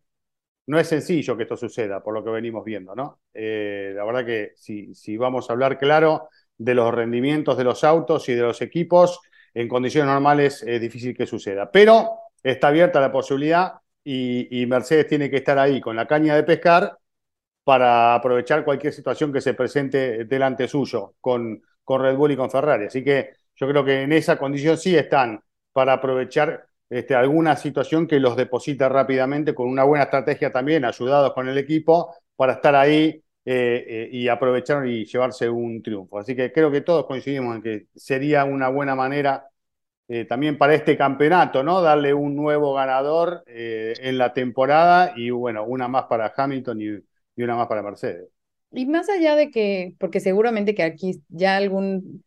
[0.67, 3.21] no es sencillo que esto suceda, por lo que venimos viendo, ¿no?
[3.33, 8.29] Eh, la verdad que si, vamos a hablar claro, de los rendimientos de los autos
[8.29, 9.21] y de los equipos,
[9.55, 11.71] en condiciones normales es difícil que suceda.
[11.71, 12.11] Pero
[12.43, 16.99] está abierta la posibilidad y, Mercedes tiene que estar ahí con la caña de pescar
[17.63, 22.51] para aprovechar cualquier situación que se presente delante suyo con, con Red Bull y con
[22.51, 22.87] Ferrari.
[22.87, 25.43] Así que yo creo que en esa condición sí están
[25.73, 31.33] para aprovechar este, alguna situación que los deposita rápidamente con una buena estrategia también, ayudados
[31.33, 36.19] con el equipo, para estar ahí eh, eh, y aprovecharon y llevarse un triunfo.
[36.19, 39.49] Así que creo que todos coincidimos en que sería una buena manera
[40.09, 41.81] eh, también para este campeonato, ¿no?
[41.81, 47.57] Darle un nuevo ganador en la temporada y bueno, una más para Hamilton y, una
[47.57, 48.29] más para Mercedes.
[48.73, 52.25] Y más allá de que, porque seguramente que aquí ya algún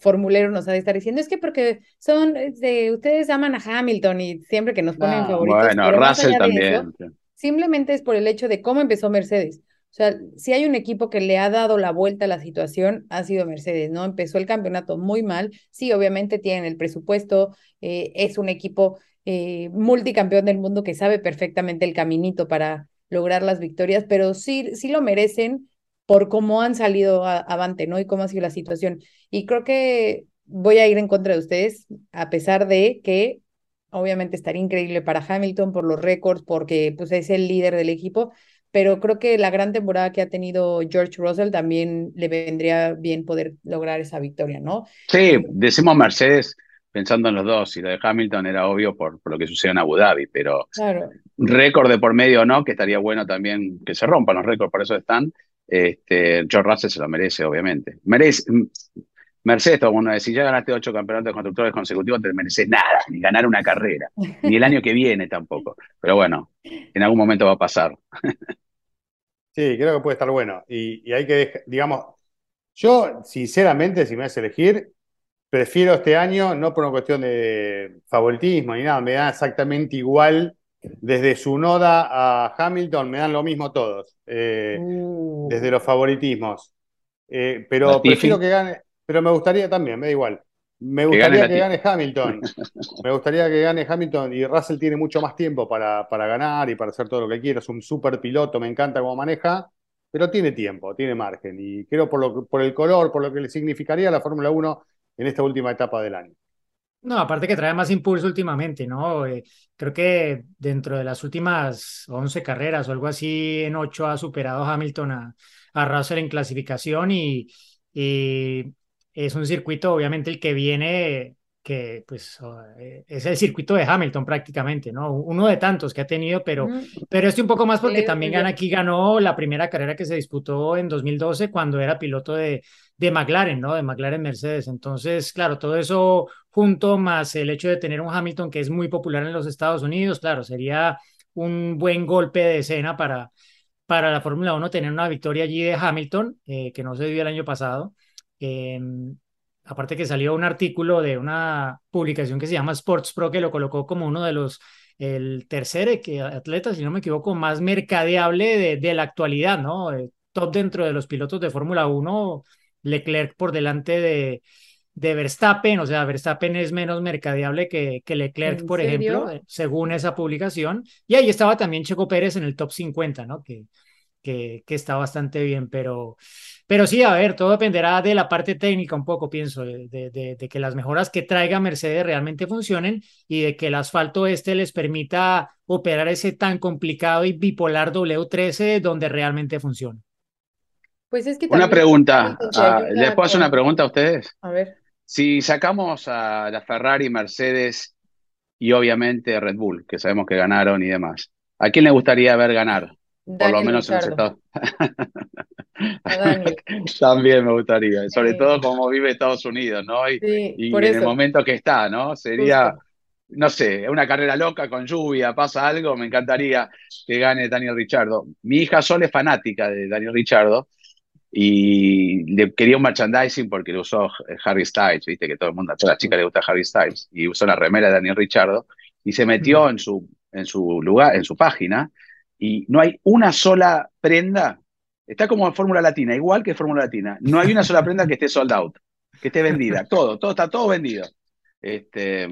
[0.00, 4.20] formulero nos ha de estar diciendo, es que porque son, de, ustedes aman a Hamilton
[4.20, 5.62] y siempre que nos ponen favoritos.
[5.62, 6.92] Bueno, Russell también.
[7.34, 9.60] Simplemente es por el hecho de cómo empezó Mercedes.
[9.94, 13.06] O sea, si hay un equipo que le ha dado la vuelta a la situación,
[13.10, 14.04] ha sido Mercedes, ¿no?
[14.04, 15.52] Empezó el campeonato muy mal.
[15.70, 21.20] Sí, obviamente tienen el presupuesto, eh, es un equipo eh, multicampeón del mundo que sabe
[21.20, 25.68] perfectamente el caminito para lograr las victorias, pero sí, sí lo merecen
[26.06, 27.98] por cómo han salido avante, ¿no?
[27.98, 29.00] Y cómo ha sido la situación.
[29.30, 33.40] Y creo que voy a ir en contra de ustedes, a pesar de que
[33.90, 38.32] obviamente estaría increíble para Hamilton por los récords, porque pues es el líder del equipo,
[38.70, 43.24] pero creo que la gran temporada que ha tenido George Russell también le vendría bien
[43.24, 44.84] poder lograr esa victoria, ¿no?
[45.08, 46.56] Sí, decimos Mercedes
[46.90, 49.72] pensando en los dos, y lo de Hamilton era obvio por, por lo que sucedió
[49.72, 51.10] en Abu Dhabi, pero claro.
[51.36, 54.82] récord de por medio no, que estaría bueno también que se rompan los récords, por
[54.82, 55.32] eso están.
[55.66, 57.98] Este, George Russell se lo merece, obviamente.
[58.04, 58.44] Merece,
[59.44, 63.20] Mercedes, como uno decía, ya ganaste ocho campeonatos de constructores consecutivos, te mereces nada, ni
[63.20, 64.10] ganar una carrera,
[64.42, 65.76] ni el año que viene tampoco.
[66.00, 67.96] Pero bueno, en algún momento va a pasar.
[69.54, 70.64] Sí, creo que puede estar bueno.
[70.66, 72.06] Y, hay que, digamos,
[72.74, 74.92] yo sinceramente, si me hace elegir,
[75.48, 80.56] prefiero este año, no por una cuestión de favoritismo ni nada, me da exactamente igual.
[81.00, 85.48] Desde su noda a Hamilton me dan lo mismo todos, eh, uh.
[85.48, 86.72] desde los favoritismos.
[87.28, 90.42] Eh, pero prefiero que gane, pero me gustaría también, me da igual.
[90.80, 92.40] Me gustaría que gane, Hamilton.
[93.02, 96.74] Me gustaría que gane Hamilton y Russell tiene mucho más tiempo para, para ganar y
[96.74, 97.60] para hacer todo lo que quiera.
[97.60, 99.70] Es un super piloto, me encanta cómo maneja,
[100.10, 101.56] pero tiene tiempo, tiene margen.
[101.58, 104.82] Y creo por, lo, por el color, por lo que le significaría la Fórmula 1
[105.16, 106.34] en esta última etapa del año.
[107.04, 109.26] No, aparte que trae más impulso últimamente, ¿no?
[109.26, 109.44] Eh,
[109.76, 114.64] creo que dentro de las últimas 11 carreras o algo así, en 8 ha superado
[114.64, 115.36] Hamilton a,
[115.74, 117.46] a Russell en clasificación y
[119.12, 122.38] es un circuito, obviamente, el que viene, que pues
[122.78, 125.12] eh, es el circuito de Hamilton prácticamente, ¿no?
[125.14, 126.68] Uno de tantos que ha tenido, pero,
[127.08, 130.76] pero este un poco más porque también aquí ganó la primera carrera que se disputó
[130.76, 132.62] en 2012 cuando era piloto de,
[132.98, 133.74] de McLaren, ¿no?
[133.74, 134.68] De McLaren Mercedes.
[134.68, 138.88] Entonces, claro, todo eso junto más el hecho de tener un Hamilton que es muy
[138.88, 140.98] popular en los Estados Unidos, claro, sería
[141.32, 143.32] un buen golpe de escena para,
[143.86, 147.22] para la Fórmula 1 tener una victoria allí de Hamilton, eh, que no se dio
[147.22, 147.94] el año pasado.
[148.38, 149.16] Em,
[149.64, 153.50] aparte que salió un artículo de una publicación que se llama Sports Pro que lo
[153.50, 154.60] colocó como uno de los,
[154.98, 159.92] el tercer atleta, si no me equivoco, más mercadeable de, de la actualidad, ¿no?
[159.92, 162.42] Eh, top dentro de los pilotos de Fórmula 1,
[162.82, 164.42] Leclerc por delante de,
[164.94, 169.92] de Verstappen, o sea, Verstappen es menos mercadeable que, que Leclerc, por ejemplo, eh, según
[169.92, 170.84] esa publicación.
[171.06, 173.42] Y ahí estaba también Checo Pérez en el top 50, ¿no?
[173.42, 173.64] Que,
[174.24, 176.16] que, que está bastante bien, pero,
[176.66, 180.36] pero sí, a ver, todo dependerá de la parte técnica un poco, pienso, de, de,
[180.36, 184.54] de, que las mejoras que traiga Mercedes realmente funcionen y de que el asfalto este
[184.54, 190.00] les permita operar ese tan complicado y bipolar W13 donde realmente funcione.
[191.10, 192.36] Pues es que una pregunta,
[192.92, 194.36] ¿les puedo hacer una pregunta a ustedes?
[194.40, 194.78] A ver.
[195.04, 197.94] Si sacamos a la Ferrari, Mercedes
[198.58, 202.54] y obviamente Red Bull, que sabemos que ganaron y demás, ¿a quién le gustaría ver
[202.54, 202.96] ganar?
[203.24, 204.38] Por lo menos en los Estados
[207.00, 210.08] También me gustaría, sobre todo como vive Estados Unidos, ¿no?
[210.08, 212.14] Y, en el momento que está, ¿no?
[212.16, 212.74] Sería,
[213.28, 216.68] no sé, una carrera loca con lluvia, pasa algo, me encantaría
[217.06, 218.26] que gane Daniel Richardo.
[218.42, 220.68] Mi hija Sol es fanática de Daniel Richardo
[221.32, 224.08] y le quería un merchandising porque le usó
[224.44, 227.08] Harry Styles, viste que todo el mundo, a toda la chica le gusta Harry Styles,
[227.10, 228.66] y usó la remera de Daniel Richardo
[229.02, 231.90] y se metió en su, en su lugar, en su página
[232.44, 234.60] y no hay una sola prenda,
[235.06, 238.14] está como en Fórmula Latina, igual que Fórmula Latina, no hay una sola prenda que
[238.14, 238.76] esté sold out,
[239.18, 241.06] que esté vendida, todo, todo está todo vendido.
[241.62, 242.28] Este,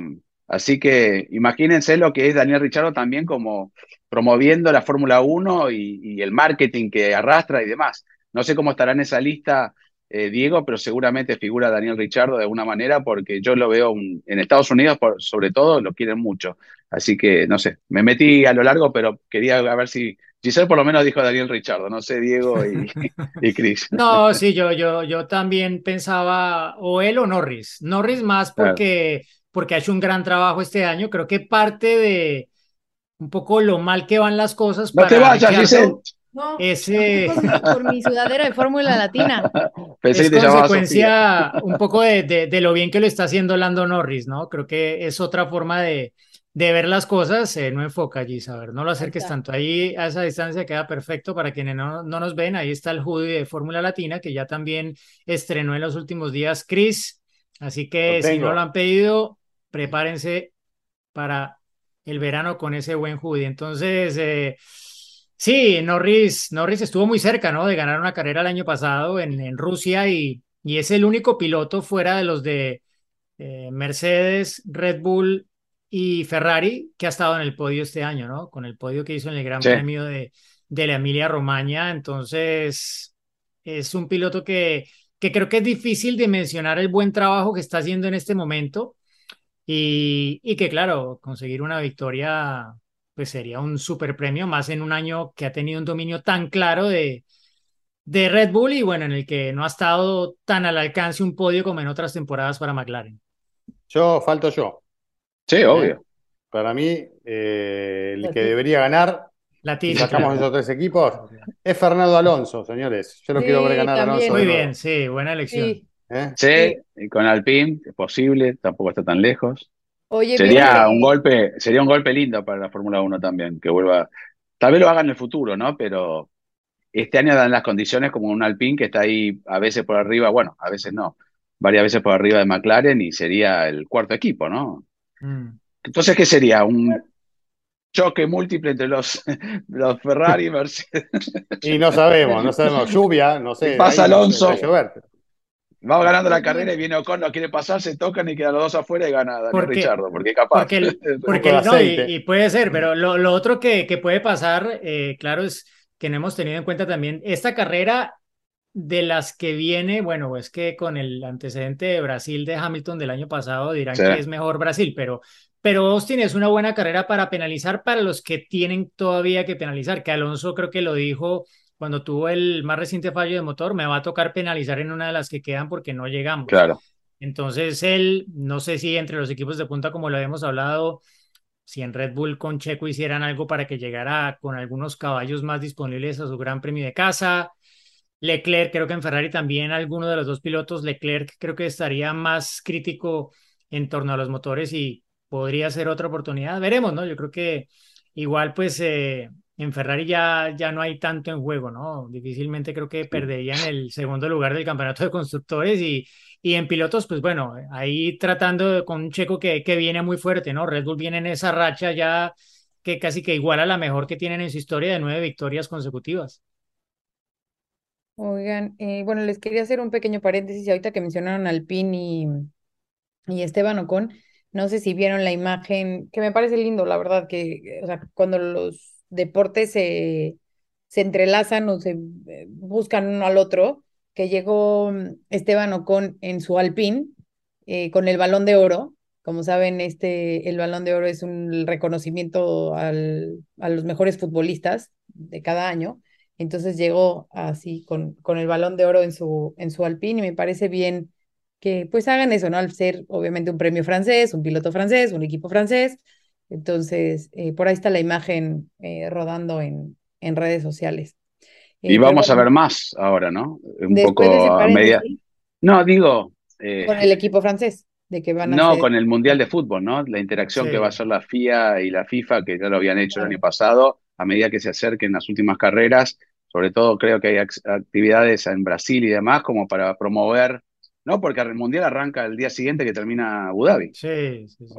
[0.48, 3.72] así que imagínense lo que es Daniel Richardo también como
[4.10, 8.04] promoviendo la Fórmula 1 y, el marketing que arrastra y demás.
[8.34, 9.72] No sé cómo estará en esa lista
[10.10, 14.38] eh, Diego, pero seguramente figura Daniel Richardo de alguna manera porque yo lo veo en
[14.38, 16.58] Estados Unidos, por, sobre todo, lo quieren mucho.
[16.92, 20.76] Así que, no sé, me metí a lo largo, pero quería ver si Giselle por
[20.76, 22.90] lo menos dijo Daniel Richardo, no sé, Diego y,
[23.40, 23.88] y Chris.
[23.90, 27.78] No, sí, yo, yo, yo también pensaba o él o Norris.
[27.80, 31.08] Norris más porque, porque ha hecho un gran trabajo este año.
[31.08, 32.48] Creo que parte de
[33.18, 34.94] un poco lo mal que van las cosas.
[34.94, 35.94] No te vayas, Giselle.
[36.32, 37.30] No, ese...
[37.62, 39.50] por mi sudadera de Fórmula Latina.
[40.02, 44.26] es consecuencia un poco de, de, de, lo bien que lo está haciendo Lando Norris,
[44.26, 44.48] ¿no?
[44.48, 46.14] Creo que es otra forma de,
[46.54, 49.52] de ver las cosas, eh, no enfoca allí, saber, no lo acerques tanto.
[49.52, 52.56] Ahí a esa distancia queda perfecto para quienes no, no nos ven.
[52.56, 56.64] Ahí está el hoodie de Fórmula Latina que ya también estrenó en los últimos días
[56.68, 57.22] Chris.
[57.58, 59.38] Así que si no lo han pedido,
[59.70, 60.52] prepárense
[61.12, 61.58] para
[62.04, 63.46] el verano con ese buen hoodie.
[63.46, 64.56] Entonces, eh,
[65.36, 67.66] sí, Norris, Norris estuvo muy cerca, ¿no?
[67.66, 71.38] De ganar una carrera el año pasado en, en Rusia y, y es el único
[71.38, 72.82] piloto fuera de los de
[73.38, 75.46] eh, Mercedes, Red Bull
[75.94, 78.48] y Ferrari, que ha estado en el podio este año, ¿no?
[78.48, 80.32] Con el podio que hizo en el Gran Premio de,
[80.68, 81.90] de la Emilia Romagna.
[81.90, 83.14] Entonces,
[83.62, 87.60] es un piloto que, que creo que es difícil de mencionar el buen trabajo que
[87.60, 88.96] está haciendo en este momento.
[89.66, 92.72] Y, y que, claro, conseguir una victoria,
[93.12, 96.48] pues sería un super premio, más en un año que ha tenido un dominio tan
[96.48, 97.24] claro de,
[98.06, 101.36] de Red Bull y bueno, en el que no ha estado tan al alcance un
[101.36, 103.20] podio como en otras temporadas para McLaren.
[103.88, 104.81] Yo, falto yo.
[105.52, 106.02] Sí, obvio.
[106.48, 109.26] Para mí, eh, el que debería ganar,
[109.78, 111.12] si sacamos esos tres equipos,
[111.62, 113.22] es Fernando Alonso, señores.
[113.26, 114.32] Yo lo quiero ver ganar a Alonso.
[114.32, 115.82] Muy bien, sí, buena elección.
[116.08, 116.32] ¿Eh?
[116.36, 119.70] Sí, y con Alpine es posible, tampoco está tan lejos.
[120.10, 124.08] sería un golpe, sería un golpe lindo para la Fórmula 1 también, que vuelva.
[124.56, 125.76] Tal vez lo haga en el futuro, ¿no?
[125.76, 126.30] Pero
[126.92, 130.30] este año dan las condiciones como un Alpine que está ahí a veces por arriba,
[130.30, 131.18] bueno, a veces no,
[131.58, 134.84] varias veces por arriba de McLaren y sería el cuarto equipo, ¿no?
[135.22, 135.58] Mm.
[135.84, 136.64] Entonces, ¿qué sería?
[136.64, 137.02] Un
[137.92, 139.22] choque múltiple entre los,
[139.68, 141.32] los Ferrari y Mercedes.
[141.62, 142.90] Y no sabemos, no sabemos.
[142.90, 143.76] Lluvia, no sé.
[143.76, 144.54] pasa Alonso.
[145.84, 148.62] Va ganando la carrera y viene Ocon, no quiere pasar, se tocan y quedan los
[148.62, 150.60] dos afuera y gana Daniel Richardo, porque es capaz.
[150.60, 155.42] Porque, no, y, puede ser, pero lo, lo otro que, que, puede pasar, eh, claro,
[155.42, 155.66] es
[155.98, 158.14] que no hemos tenido en cuenta también esta carrera
[158.74, 163.10] de las que viene, bueno, es que con el antecedente de Brasil de Hamilton del
[163.10, 165.20] año pasado dirán que es mejor Brasil, pero,
[165.60, 170.02] pero Austin es una buena carrera para penalizar para los que tienen todavía que penalizar,
[170.02, 171.44] que Alonso creo que lo dijo
[171.76, 175.08] cuando tuvo el más reciente fallo de motor, me va a tocar penalizar en una
[175.08, 176.46] de las que quedan porque no llegamos.
[176.46, 176.80] Claro.
[177.18, 181.02] Entonces él, no sé si entre los equipos de punta, como lo habíamos hablado,
[181.64, 185.60] si en Red Bull con Checo hicieran algo para que llegara con algunos caballos más
[185.60, 187.52] disponibles a su gran premio de casa,
[188.22, 192.12] Leclerc, creo que en Ferrari también alguno de los dos pilotos, Leclerc creo que estaría
[192.12, 193.32] más crítico
[193.70, 196.60] en torno a los motores y podría ser otra oportunidad.
[196.60, 197.04] Veremos, ¿no?
[197.04, 197.66] Yo creo que
[198.14, 202.06] igual pues eh, en Ferrari ya, ya no hay tanto en juego, ¿no?
[202.10, 206.06] Difícilmente creo que perderían el segundo lugar del campeonato de constructores y,
[206.40, 210.52] y en pilotos, pues bueno, ahí tratando con un checo que, que viene muy fuerte,
[210.52, 210.64] ¿no?
[210.66, 212.32] Red Bull viene en esa racha ya
[212.84, 215.66] que casi que igual a la mejor que tienen en su historia de nueve victorias
[215.68, 216.40] consecutivas.
[218.24, 222.26] Oigan, eh, bueno, les quería hacer un pequeño paréntesis ahorita que mencionaron al PIN y,
[223.26, 224.12] y Esteban Ocon.
[224.52, 228.00] No sé si vieron la imagen, que me parece lindo, la verdad, que o sea,
[228.14, 230.36] cuando los deportes se,
[230.88, 231.92] se entrelazan o se
[232.28, 233.82] eh, buscan uno al otro,
[234.14, 237.06] que llegó mm, Esteban Ocon en su Alpine
[237.66, 238.94] eh, con el balón de oro.
[239.22, 244.90] Como saben, este, el balón de oro es un reconocimiento al, a los mejores futbolistas
[245.08, 246.00] de cada año.
[246.38, 250.22] Entonces llegó así con, con el balón de oro en su, en su Alpine y
[250.30, 251.12] me parece bien
[251.60, 252.56] que pues hagan eso, ¿no?
[252.58, 255.98] Al ser obviamente un premio francés, un piloto francés, un equipo francés.
[256.48, 261.16] Entonces, eh, por ahí está la imagen eh, rodando en, en redes sociales.
[261.80, 263.58] y vamos a ver más ahora, ¿no?
[263.80, 265.02] Un poco a media.
[265.60, 269.38] No, digo, eh, con el equipo francés, de que van a No, con el Mundial
[269.38, 270.02] de Fútbol, ¿no?
[270.04, 272.98] La interacción que va a hacer la FIA y la FIFA, que ya lo habían
[272.98, 277.20] hecho el año pasado, a medida que se acerquen las últimas carreras, sobre todo creo
[277.20, 280.62] que hay actividades en Brasil y demás como para promover,
[281.04, 281.20] ¿no?
[281.20, 283.90] Porque el Mundial arranca el día siguiente que termina Abu Dhabi.
[283.94, 284.74] Sí, sí, sí.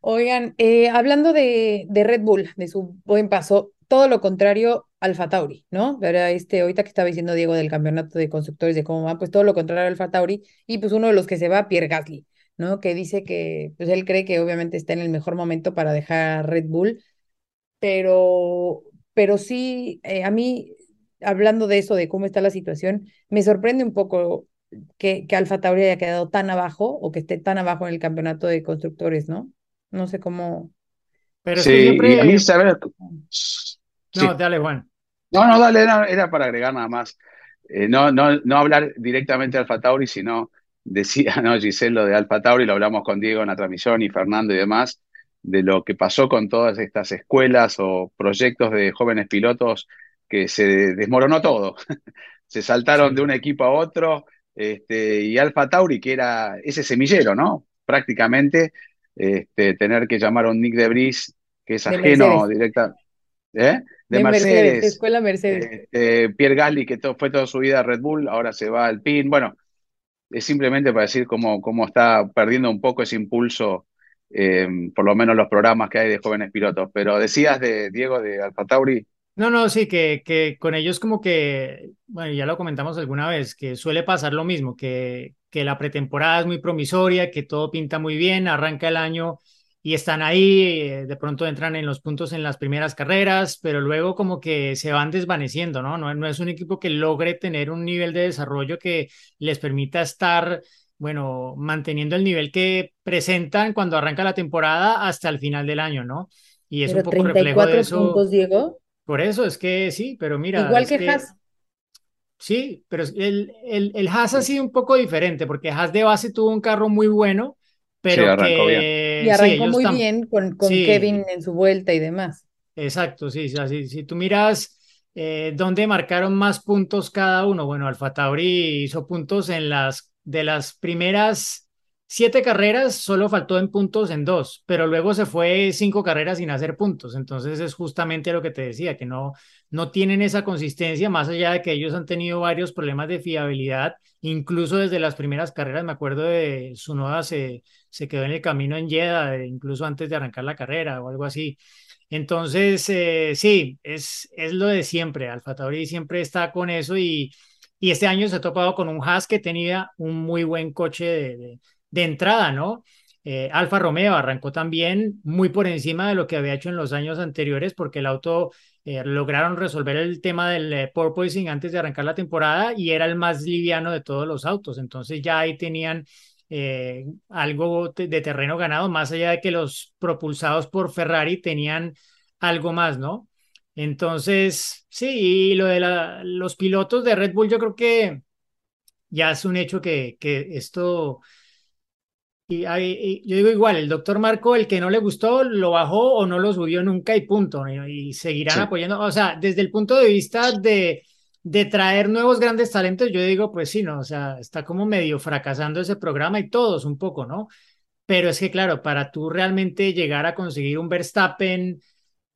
[0.00, 5.28] Oigan, eh, hablando de, de Red Bull, de su buen paso, todo lo contrario Alfa
[5.28, 5.98] Tauri, ¿no?
[6.02, 9.30] Era este, ahorita que estaba diciendo Diego del campeonato de constructores de cómo va, pues
[9.30, 12.26] todo lo contrario Alfa Tauri, y pues uno de los que se va, Pierre Gasly,
[12.56, 12.80] ¿no?
[12.80, 16.48] Que dice que, pues él cree que obviamente está en el mejor momento para dejar
[16.48, 17.02] Red Bull,
[17.80, 18.82] pero,
[19.14, 20.72] pero sí, eh, a mí,
[21.20, 24.46] hablando de eso, de cómo está la situación, me sorprende un poco
[24.98, 28.00] que, que Alfa Tauri haya quedado tan abajo o que esté tan abajo en el
[28.00, 29.50] campeonato de constructores, ¿no?
[29.90, 30.70] No sé cómo.
[31.42, 32.22] Pero sí, siempre...
[34.14, 34.88] No, dale, Juan.
[35.30, 37.18] No, no, dale, era, para agregar nada más.
[37.68, 40.50] Eh, no, no, no hablar directamente de Alfa Tauri, sino
[40.84, 44.08] decía, no, Giselle, lo de Alfa Tauri, lo hablamos con Diego en la transmisión y
[44.08, 45.00] Fernando y demás,
[45.42, 49.88] de lo que pasó con todas estas escuelas o proyectos de jóvenes pilotos
[50.28, 51.76] que se desmoronó todo.
[52.46, 57.34] se saltaron de un equipo a otro, este, y Alfa Tauri, que era ese semillero,
[57.34, 57.66] ¿no?
[57.84, 58.72] Prácticamente,
[59.14, 62.94] este, tener que llamar a un Nick de Bris que es ajeno directa.
[63.52, 63.82] ¿eh?
[64.08, 65.66] de, Mercedes, Escuela Mercedes.
[65.70, 69.02] Este, Pierre Gasly, que fue toda su vida a Red Bull, ahora se va al
[69.02, 69.28] PIN.
[69.28, 69.54] Bueno,
[70.30, 73.86] es simplemente para decir cómo, cómo está perdiendo un poco ese impulso,
[74.30, 76.88] em, por lo menos los programas que hay de jóvenes pilotos.
[76.92, 79.06] Pero decías de Diego de Alfa Tauri.
[79.36, 83.54] No, no, sí, que, que con ellos como que, bueno, ya lo comentamos alguna vez,
[83.54, 88.00] que suele pasar lo mismo, que, que la pretemporada es muy promisoria, que todo pinta
[88.00, 89.38] muy bien, arranca el año
[89.80, 93.80] y están ahí, eh, de pronto entran en los puntos en las primeras carreras, pero
[93.80, 95.96] luego como que se van desvaneciendo, ¿no?
[95.98, 100.02] No, no es un equipo que logre tener un nivel de desarrollo que les permita
[100.02, 100.60] estar,
[100.98, 106.04] bueno, manteniendo el nivel que presentan cuando arranca la temporada hasta el final del año,
[106.04, 106.28] ¿no?
[106.68, 107.98] Y es un poco reflejo de eso.
[107.98, 108.78] puntos, Diego?
[109.04, 110.66] Por eso es que sí, pero mira.
[110.66, 111.34] Igual que, Haas.
[112.36, 116.32] Sí, pero el, el, el Haas ha sido un poco diferente porque Haas de base
[116.32, 117.56] tuvo un carro muy bueno
[118.00, 119.22] pero que...
[119.24, 122.46] Y arrancó muy bien con, con Kevin en su vuelta y demás.
[122.76, 124.78] Exacto, sí, sí, si tú miras
[125.14, 130.44] eh, dónde marcaron más puntos cada uno, bueno, Alfa Tauri hizo puntos en las de
[130.44, 131.68] las primeras
[132.06, 136.50] siete carreras, solo faltó en puntos en dos, pero luego se fue cinco carreras sin
[136.50, 137.14] hacer puntos.
[137.14, 139.32] Entonces es justamente lo que te decía, que no,
[139.70, 143.94] no tienen esa consistencia, más allá de que ellos han tenido varios problemas de fiabilidad,
[144.20, 148.76] incluso desde las primeras carreras, me acuerdo de su se, se quedó en el camino
[148.76, 151.56] en Jeddah, incluso antes de arrancar la carrera o algo así.
[152.10, 155.28] Entonces, eh, sí, es, es lo de siempre.
[155.28, 157.30] Alfa Tauri siempre está con eso y,
[157.80, 161.04] y este año se ha topado con un Haas que tenía un muy buen coche
[161.04, 161.60] de,
[161.90, 162.84] de, entrada, ¿no?
[163.24, 166.92] Eh, Alfa Romeo arrancó también muy por encima de lo que había hecho en los
[166.92, 168.52] años anteriores porque el auto
[168.84, 173.04] eh, lograron resolver el tema del eh, porpoising antes de arrancar la temporada y era
[173.04, 174.78] el más liviano de todos los autos.
[174.78, 176.06] Entonces ya ahí tenían
[177.28, 181.92] algo de terreno ganado, más allá de que los propulsados por Ferrari tenían
[182.40, 183.28] algo más, ¿no?
[183.78, 185.78] Entonces, sí, y lo de
[186.24, 188.22] los pilotos de Red Bull, yo creo que
[189.08, 191.20] ya es un hecho que, que esto...
[192.48, 192.62] Y,
[193.24, 196.40] yo digo igual, el doctor Marco, el que no le gustó, lo bajó o no
[196.40, 197.68] lo subió nunca y punto.
[197.68, 198.98] Y, seguirán apoyando.
[198.98, 201.04] O sea, desde el punto de vista de,
[201.44, 204.00] de traer nuevos grandes talentos, yo digo, pues sí, ¿no?
[204.00, 207.46] O sea, está como medio fracasando ese programa y todos un poco, ¿no?
[208.06, 211.80] Pero es que, claro, para tú realmente llegar a conseguir un Verstappen,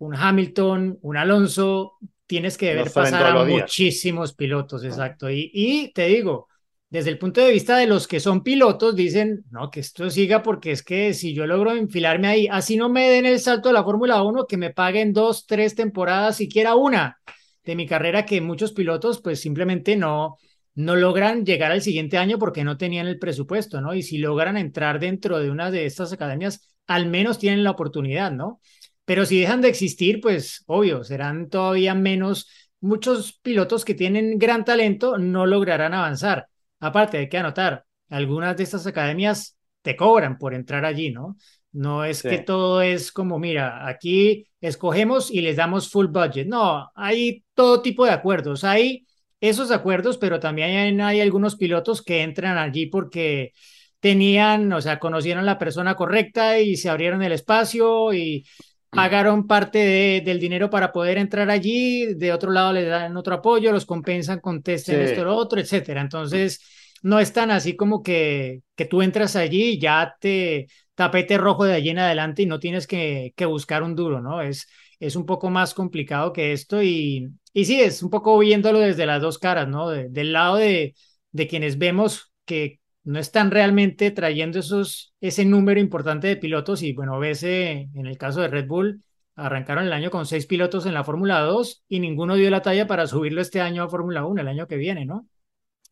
[0.02, 1.92] un Hamilton, un Alonso,
[2.26, 5.30] tienes que ver pasar a muchísimos pilotos, exacto.
[5.30, 6.48] Y, y te digo,
[6.90, 10.42] desde el punto de vista de los que son pilotos, dicen, no, que esto siga
[10.42, 13.74] porque es que si yo logro enfilarme ahí, así no me den el salto de
[13.74, 17.18] la Fórmula 1, que me paguen dos, tres temporadas, siquiera una
[17.64, 20.36] de mi carrera que muchos pilotos pues simplemente no,
[20.74, 23.94] no logran llegar al siguiente año porque no tenían el presupuesto, ¿no?
[23.94, 28.32] Y si logran entrar dentro de una de estas academias, al menos tienen la oportunidad,
[28.32, 28.60] ¿no?
[29.04, 32.48] Pero si dejan de existir, pues obvio, serán todavía menos.
[32.80, 36.48] Muchos pilotos que tienen gran talento no lograrán avanzar.
[36.80, 41.36] Aparte, hay que anotar, algunas de estas academias te cobran por entrar allí, ¿no?
[41.72, 46.46] No es que todo es como, mira, aquí escogemos y les damos full budget.
[46.46, 48.62] No, hay todo tipo de acuerdos.
[48.62, 49.06] Hay
[49.40, 53.52] esos acuerdos, pero también hay, algunos pilotos que entran allí porque
[54.00, 58.44] tenían, o sea, conocieron la persona correcta y se abrieron el espacio y
[58.92, 62.14] pagaron parte del dinero para poder entrar allí.
[62.14, 66.00] De otro lado les dan otro apoyo, los compensan con test esto, lo otro, etcétera.
[66.00, 66.60] Entonces,
[67.02, 71.64] no es tan así como que, que tú entras allí y ya te tapete rojo
[71.64, 74.40] de allí en adelante y no tienes que, que buscar un duro, ¿no?
[74.42, 74.68] Es,
[75.00, 79.06] es un poco más complicado que esto y, y sí, es un poco viéndolo desde
[79.06, 79.88] las dos caras, ¿no?
[79.90, 80.94] del lado de,
[81.32, 86.92] de quienes vemos que no están realmente trayendo esos, ese número importante de pilotos y
[86.92, 89.02] bueno, ves en el caso de Red Bull,
[89.34, 92.86] arrancaron el año con seis pilotos en la Fórmula 2 y ninguno dio la talla
[92.86, 95.26] para subirlo este año a Fórmula 1, el año que viene, ¿no?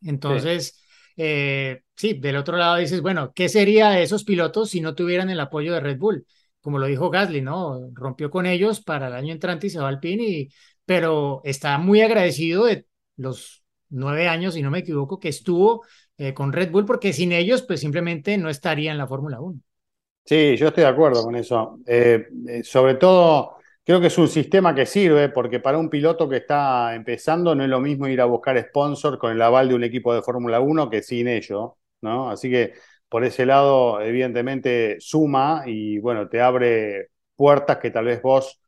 [0.02, 0.80] Entonces...
[1.22, 5.28] Eh, sí, del otro lado dices, bueno, ¿qué sería de esos pilotos si no tuvieran
[5.28, 6.26] el apoyo de Red Bull?
[6.62, 7.90] Como lo dijo Gasly, ¿no?
[7.92, 10.48] Rompió con ellos para el año entrante y se va al PIN,
[10.86, 12.86] pero está muy agradecido de
[13.16, 15.84] los nueve años, si no me equivoco, que estuvo
[16.20, 19.58] eh, con Red Bull, porque sin ellos, pues simplemente no estaría en la Fórmula 1.
[20.22, 21.78] Sí, yo estoy de acuerdo con eso.
[21.86, 22.26] Eh,
[22.62, 26.94] sobre todo creo que es un sistema que sirve porque para un piloto que está
[26.94, 30.14] empezando no es lo mismo ir a buscar sponsor con el aval de un equipo
[30.14, 32.30] de Fórmula 1 que sin ello, ¿no?
[32.30, 32.74] Así que
[33.08, 38.59] por ese lado, evidentemente, suma y bueno, te abre puertas que tal vez vos,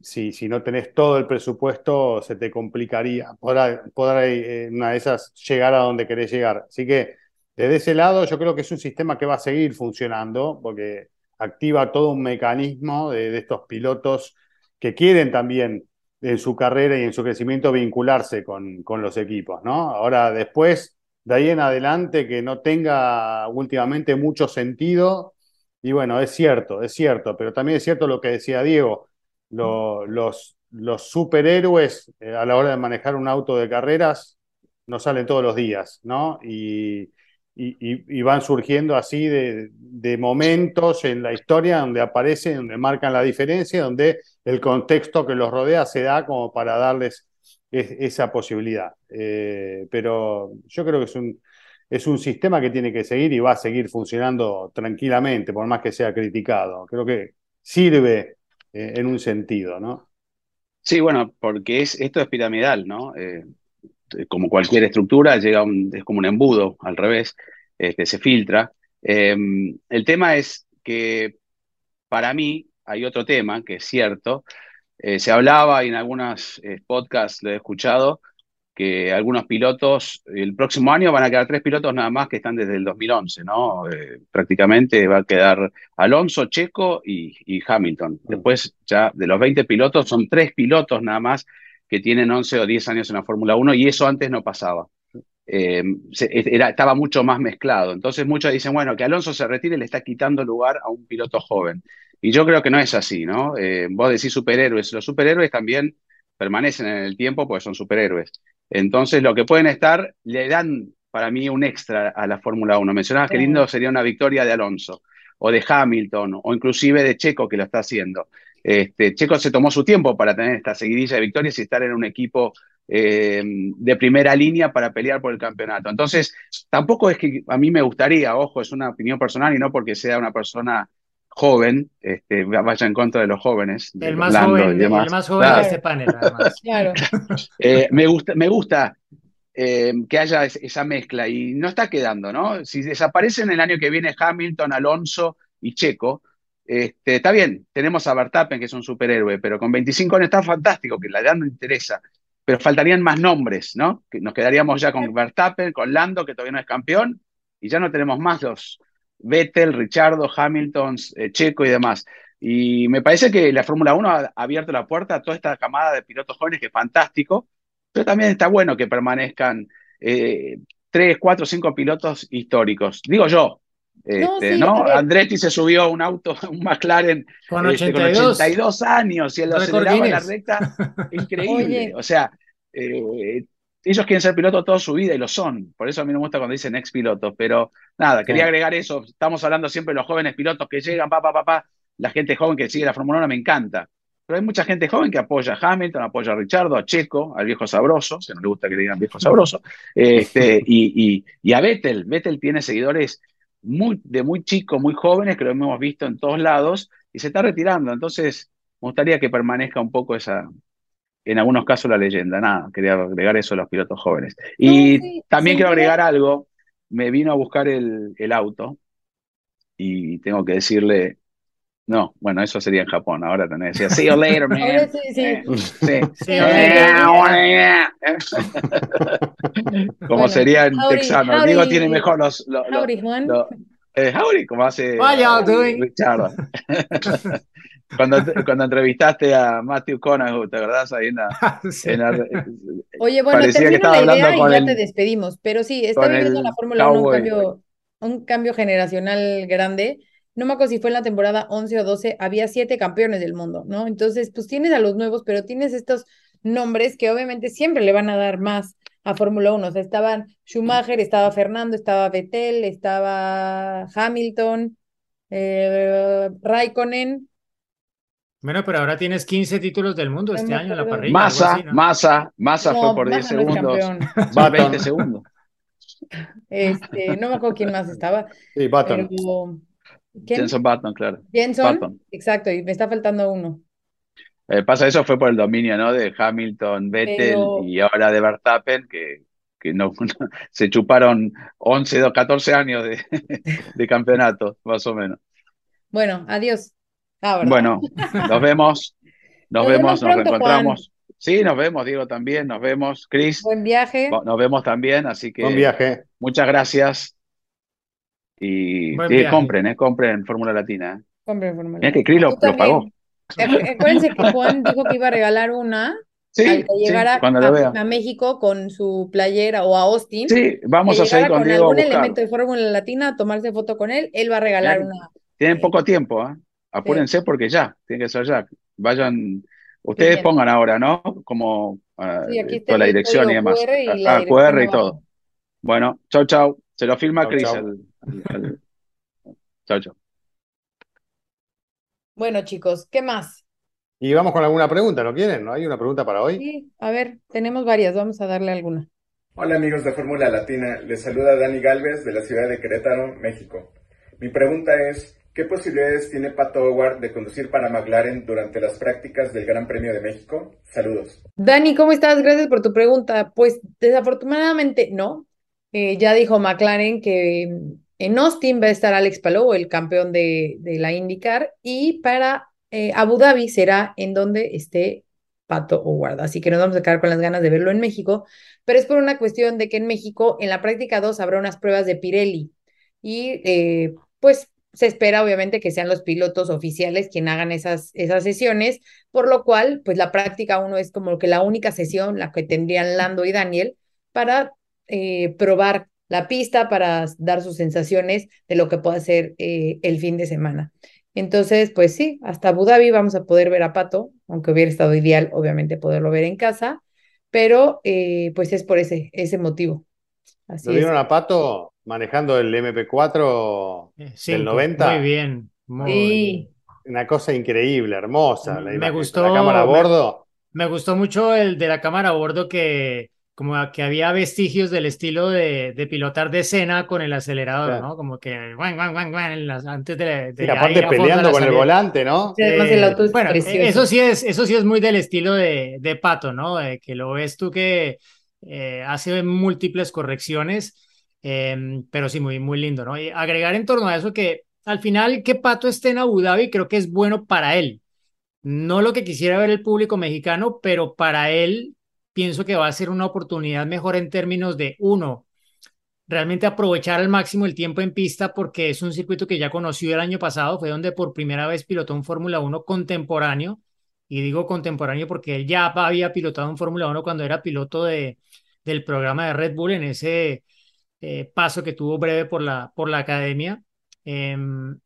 [0.00, 5.34] si, no tenés todo el presupuesto, se te complicaría poder, poder eh, una de esas
[5.34, 6.66] llegar a donde querés llegar.
[6.68, 7.16] Así que
[7.56, 11.08] desde ese lado yo creo que es un sistema que va a seguir funcionando porque
[11.38, 14.36] activa todo un mecanismo de, estos pilotos
[14.78, 15.84] que quieren también
[16.20, 19.90] en su carrera y en su crecimiento vincularse con, con, los equipos, ¿no?
[19.90, 25.34] Ahora, después, de ahí en adelante, que no tenga últimamente mucho sentido,
[25.82, 29.08] y bueno, es cierto, es cierto, pero también es cierto lo que decía Diego,
[29.56, 30.56] los,
[30.98, 34.38] superhéroes eh, a la hora de manejar un auto de carreras
[34.86, 36.38] no salen todos los días, ¿no?
[36.42, 37.10] Y,
[37.58, 43.82] y, van surgiendo así de, momentos en la historia donde aparecen, donde marcan la diferencia,
[43.82, 47.26] donde el contexto que los rodea se da como para darles
[47.70, 48.92] esa posibilidad.
[49.08, 51.40] Eh, pero yo creo que es un,
[51.88, 55.80] es un sistema que tiene que seguir y va a seguir funcionando tranquilamente, por más
[55.80, 56.86] que sea criticado.
[56.86, 58.35] Creo que sirve
[58.76, 60.08] eh, en un sentido, ¿no?
[60.82, 63.16] Sí, bueno, porque es, esto es piramidal, ¿no?
[63.16, 63.44] Eh,
[64.28, 67.34] como cualquier estructura, llega un, es como un embudo, al revés,
[67.78, 68.70] este, se filtra.
[69.02, 71.36] Em, el tema es que
[72.08, 74.44] para mí hay otro tema que es cierto.
[74.98, 78.20] Eh, se hablaba y en algunos eh, podcasts lo he escuchado
[78.76, 82.56] que algunos pilotos, el próximo año van a quedar tres pilotos nada más que están
[82.56, 83.90] desde el 2011, ¿no?
[83.90, 88.20] Eh, prácticamente va a quedar Alonso, Checo y, y Hamilton.
[88.22, 88.28] Mm.
[88.28, 91.46] Después ya de los 20 pilotos son tres pilotos nada más
[91.88, 94.86] que tienen 11 o 10 años en la Fórmula 1 y eso antes no pasaba.
[95.46, 95.82] Eh,
[96.20, 97.92] era, estaba mucho más mezclado.
[97.92, 101.40] Entonces muchos dicen, bueno, que Alonso se retire le está quitando lugar a un piloto
[101.40, 101.82] joven.
[102.20, 103.56] Y yo creo que no es así, ¿no?
[103.56, 105.96] Eh, vos decís superhéroes, los superhéroes también
[106.36, 108.32] permanecen en el tiempo porque son superhéroes.
[108.70, 112.92] Entonces lo que pueden estar le dan para mí un extra a la Fórmula 1.
[112.92, 115.02] Mencionabas que lindo sería una victoria de Alonso
[115.38, 118.28] o de Hamilton o inclusive de Checo que lo está haciendo.
[118.62, 121.92] Este, Checo se tomó su tiempo para tener esta seguidilla de victorias y estar en
[121.92, 122.52] un equipo
[122.88, 125.88] eh, de primera línea para pelear por el campeonato.
[125.88, 126.34] Entonces,
[126.68, 129.94] tampoco es que a mí me gustaría, ojo, es una opinión personal y no porque
[129.94, 130.88] sea una persona
[131.36, 133.92] joven, este, vaya en contra de los jóvenes.
[134.00, 136.60] el, más joven, el más joven de este panel, además.
[136.62, 136.92] claro.
[137.58, 138.96] Eh, me gusta, me gusta
[139.52, 142.64] eh, que haya esa mezcla y no está quedando, ¿no?
[142.64, 146.22] Si desaparecen el año que viene Hamilton, Alonso y Checo,
[146.64, 150.42] este, está bien, tenemos a Verstappen, que es un superhéroe, pero con 25 años está
[150.42, 152.00] fantástico, que la edad no interesa.
[152.46, 154.04] Pero faltarían más nombres, ¿no?
[154.10, 157.20] Que nos quedaríamos ya con Verstappen, con Lando, que todavía no es campeón,
[157.60, 158.78] y ya no tenemos más los
[159.18, 162.04] Vettel, Richardo, Hamilton, eh, Checo y demás.
[162.38, 165.92] Y me parece que la Fórmula 1 ha abierto la puerta a toda esta camada
[165.92, 167.48] de pilotos jóvenes, que es fantástico,
[167.92, 169.66] pero también está bueno que permanezcan
[170.00, 170.58] eh,
[170.90, 173.00] tres, cuatro, cinco pilotos históricos.
[173.06, 173.60] Digo yo,
[174.04, 174.84] este, ¿no?
[174.84, 179.56] Andretti se subió a un auto, un McLaren con 82, este, años y él lo
[179.56, 180.76] aceleraba en la recta.
[181.10, 181.92] Increíble.
[181.94, 182.30] O sea,
[182.72, 183.44] eh,
[183.88, 185.72] ellos quieren ser pilotos toda su vida y lo son.
[185.76, 187.34] Por eso a mí me gusta cuando dicen ex pilotos.
[187.38, 189.04] Pero nada, quería agregar eso.
[189.04, 191.64] Estamos hablando siempre de los jóvenes pilotos que llegan, pa, pa, pa, pa.
[191.98, 193.88] la gente joven que sigue la Fórmula 1 me encanta.
[194.26, 197.46] Pero hay mucha gente joven que apoya a Hamilton, apoya a Richardo, a Checo, al
[197.46, 199.62] viejo sabroso, si no le gusta que le digan viejo sabroso,
[199.94, 202.04] este, y, y, a Vettel.
[202.06, 203.22] Vettel tiene seguidores
[203.62, 207.28] muy, de muy chicos, muy jóvenes, que lo hemos visto en todos lados, y se
[207.28, 207.92] está retirando.
[207.92, 210.50] Entonces, me gustaría que permanezca un poco esa,
[211.26, 212.40] en algunos casos, la leyenda.
[212.40, 214.36] Nada, quería agregar eso a los pilotos jóvenes.
[214.56, 216.46] Y también quiero agregar algo.
[216.88, 218.78] Me vino a buscar el, el auto
[219.76, 221.18] y tengo que decirle,
[221.88, 223.22] no, bueno, eso sería en Japón.
[223.22, 224.90] Ahora tenés que decir, see you later, man.
[224.90, 225.24] sí, sí.
[225.24, 226.38] Eh, sí.
[230.08, 231.44] como sería en texano.
[231.44, 232.44] Digo, tiene mejor los.
[232.48, 233.28] los, howdy, Juan.
[233.94, 234.96] eh, howdy, como hace
[235.44, 235.80] doing?
[235.80, 236.32] Richard.
[237.96, 240.92] cuando, cuando entrevistaste a Matthew Conahu, ¿te acordás?
[240.92, 241.28] Ahí en la,
[241.70, 241.90] Sí.
[241.90, 242.26] en la-
[242.98, 245.38] Oye, bueno, que termino estaba la idea y ya el- te despedimos.
[245.42, 247.62] Pero sí, está viviendo la Fórmula 1 un cambio,
[248.00, 249.98] un cambio generacional grande.
[250.34, 253.34] No me acuerdo si fue en la temporada 11 o 12, había siete campeones del
[253.34, 253.86] mundo, ¿no?
[253.86, 256.04] Entonces, pues tienes a los nuevos, pero tienes estos
[256.42, 259.68] nombres que obviamente siempre le van a dar más a Fórmula 1.
[259.68, 264.76] O sea, estaban Schumacher, estaba Fernando, estaba Vettel, estaba Hamilton,
[265.30, 267.28] eh, Raikkonen.
[268.46, 271.12] Bueno, pero ahora tienes 15 títulos del mundo este año en la parrilla.
[271.12, 271.72] Massa, así, ¿no?
[271.72, 274.34] Massa, Massa No, fue por 10 Massa no es segundos.
[274.36, 274.52] Button.
[274.52, 275.22] 20 segundos.
[276.48, 279.08] Este, no me acuerdo quién más estaba, Sí, Button.
[279.08, 279.58] pero.
[280.24, 281.18] Jenson Button, claro.
[281.32, 282.00] Jenson, Button.
[282.12, 283.60] exacto, y me está faltando uno.
[284.46, 285.92] Eh, pasa eso fue por el dominio, ¿no?
[285.92, 289.24] De Hamilton, Vettel Pero- y ahora de Verstappen, que,
[289.58, 289.90] que no,
[290.52, 293.00] se chuparon 11, o 14 años de,
[293.74, 295.18] de campeonato, más o menos.
[295.90, 296.75] Bueno, adiós.
[297.22, 297.42] Ah.
[297.46, 297.80] Bueno,
[298.28, 298.94] nos vemos,
[299.50, 300.92] nos Nos vemos, nos reencontramos.
[301.18, 304.10] Sí, nos vemos, Diego también, nos vemos, Chris, Buen viaje.
[304.10, 306.02] nos vemos también, así que Buen viaje.
[306.20, 307.16] muchas gracias.
[308.38, 308.96] Y
[309.30, 310.98] compren, eh, compren Fórmula Latina.
[311.00, 311.04] eh.
[311.24, 312.04] Compren Fórmula Mira que uno.
[312.04, 312.84] Chris lo, pagó.
[313.36, 315.96] Acu- Acuérdense que Juan dijo que iba a regalar una
[316.30, 317.72] Sí, al que sí, llegara cuando lo a, vea.
[317.74, 320.28] a México con su playera o a Austin.
[320.28, 323.78] Sí, vamos que a seguir con con Diego algún elemento de Fórmula Latina, tomarse foto
[323.78, 325.08] con él, él va a regalar que- una.
[325.38, 326.36] Tienen poco tiempo, ¿ah?
[326.78, 328.46] Apúrense porque ya, tiene que ser ya.
[328.76, 329.42] Vayan,
[329.82, 330.24] ustedes bien.
[330.24, 331.02] pongan ahora, ¿no?
[331.24, 333.58] Como ah, Sí, toda la el dirección y demás.
[333.60, 335.02] QR y la Ah, QR y todo.
[335.62, 336.58] Bueno, chau, chau.
[336.74, 337.42] Se lo firma Chau, Chris.
[337.42, 337.76] chau.
[339.66, 339.94] Chau, chau.
[342.14, 343.44] Bueno, chicos, ¿qué más?
[343.98, 345.44] Y vamos con alguna pregunta, ¿no quieren?
[345.44, 346.38] ¿No hay una pregunta para hoy?
[346.38, 348.88] Sí, a ver, tenemos varias, vamos a darle alguna.
[349.34, 353.72] Hola amigos de Fórmula Latina, les saluda Dani Galvez de la ciudad de Querétaro, México.
[354.18, 359.34] Mi pregunta es, ¿qué posibilidades tiene Pato Howard de conducir para McLaren durante las prácticas
[359.34, 360.54] del Gran Premio de México?
[360.64, 361.22] Saludos.
[361.36, 362.22] Dani, ¿cómo estás?
[362.22, 363.32] Gracias por tu pregunta.
[363.36, 365.26] Pues desafortunadamente no.
[365.72, 370.10] Eh, ya dijo McLaren que mm, en Austin va a estar Alex Palou, el campeón
[370.10, 375.04] de, la IndyCar, y para eh, Abu Dhabi será en donde esté
[375.46, 376.20] Pato Howard.
[376.22, 378.26] Así que nos vamos a quedar con las ganas de verlo en México,
[378.64, 381.58] pero es por una cuestión de que en México, en la práctica 2, habrá unas
[381.58, 382.52] pruebas de Pirelli
[383.02, 388.24] y eh, pues se espera obviamente que sean los pilotos oficiales quien hagan esas, esas
[388.24, 392.32] sesiones, por lo cual pues la práctica 1 es como que la única sesión, la
[392.32, 393.76] que tendrían Lando y Daniel,
[394.12, 394.52] para
[394.88, 399.98] eh, probar la pista, para dar sus sensaciones de lo que puede ser eh, el
[399.98, 400.72] fin de semana.
[401.14, 404.94] Entonces, pues sí, hasta Abu Dhabi vamos a poder ver a Pato, aunque hubiera estado
[404.94, 406.82] ideal, obviamente, poderlo ver en casa,
[407.30, 409.84] pero eh, pues es por ese, ese motivo.
[410.48, 410.86] Así ¿Lo es.
[410.86, 414.52] vieron a Pato manejando el MP4 Eh, del cinco.
[414.52, 414.92] 90?
[414.92, 415.50] Muy bien.
[415.66, 416.48] Muy Sí.
[416.84, 418.60] Una cosa increíble, hermosa.
[418.60, 420.26] La Me gustó, La cámara a me- bordo.
[420.52, 424.86] Me gustó mucho el de la cámara a bordo que como que había vestigios del
[424.86, 427.88] estilo de, de pilotar de escena con el acelerador, Claro.
[427.88, 427.96] ¿no?
[427.96, 431.52] Como que guan, guan, guan, guan, antes de, de Sí, aparte ir peleando con el
[431.52, 432.34] volante, ¿no?
[432.34, 433.58] Sí, el Eh, bueno, precioso.
[433.68, 436.56] eso sí es, eso sí es muy del estilo de, de Pato, ¿no?
[436.56, 437.98] De que lo ves tú que
[438.42, 440.85] eh, hace múltiples correcciones,
[441.28, 442.96] eh, pero sí, muy, muy lindo, ¿no?
[442.96, 446.50] Y agregar en torno a eso que al final que Pato esté en Abu Dhabi
[446.50, 447.82] creo que es bueno para él.
[448.42, 451.76] No lo que quisiera ver el público mexicano, pero para él
[452.12, 455.26] pienso que va a ser una oportunidad mejor en términos de, uno,
[456.08, 459.94] realmente aprovechar al máximo el tiempo en pista porque es un circuito que ya conoció
[459.94, 463.60] el año pasado, fue donde por primera vez pilotó un Fórmula 1 contemporáneo,
[464.08, 468.18] y digo contemporáneo porque él ya había pilotado un Fórmula 1 cuando era piloto de,
[468.64, 470.44] del programa de Red Bull en ese
[471.08, 473.62] eh, paso que tuvo breve por la, por la academia.
[474.04, 474.78] Em,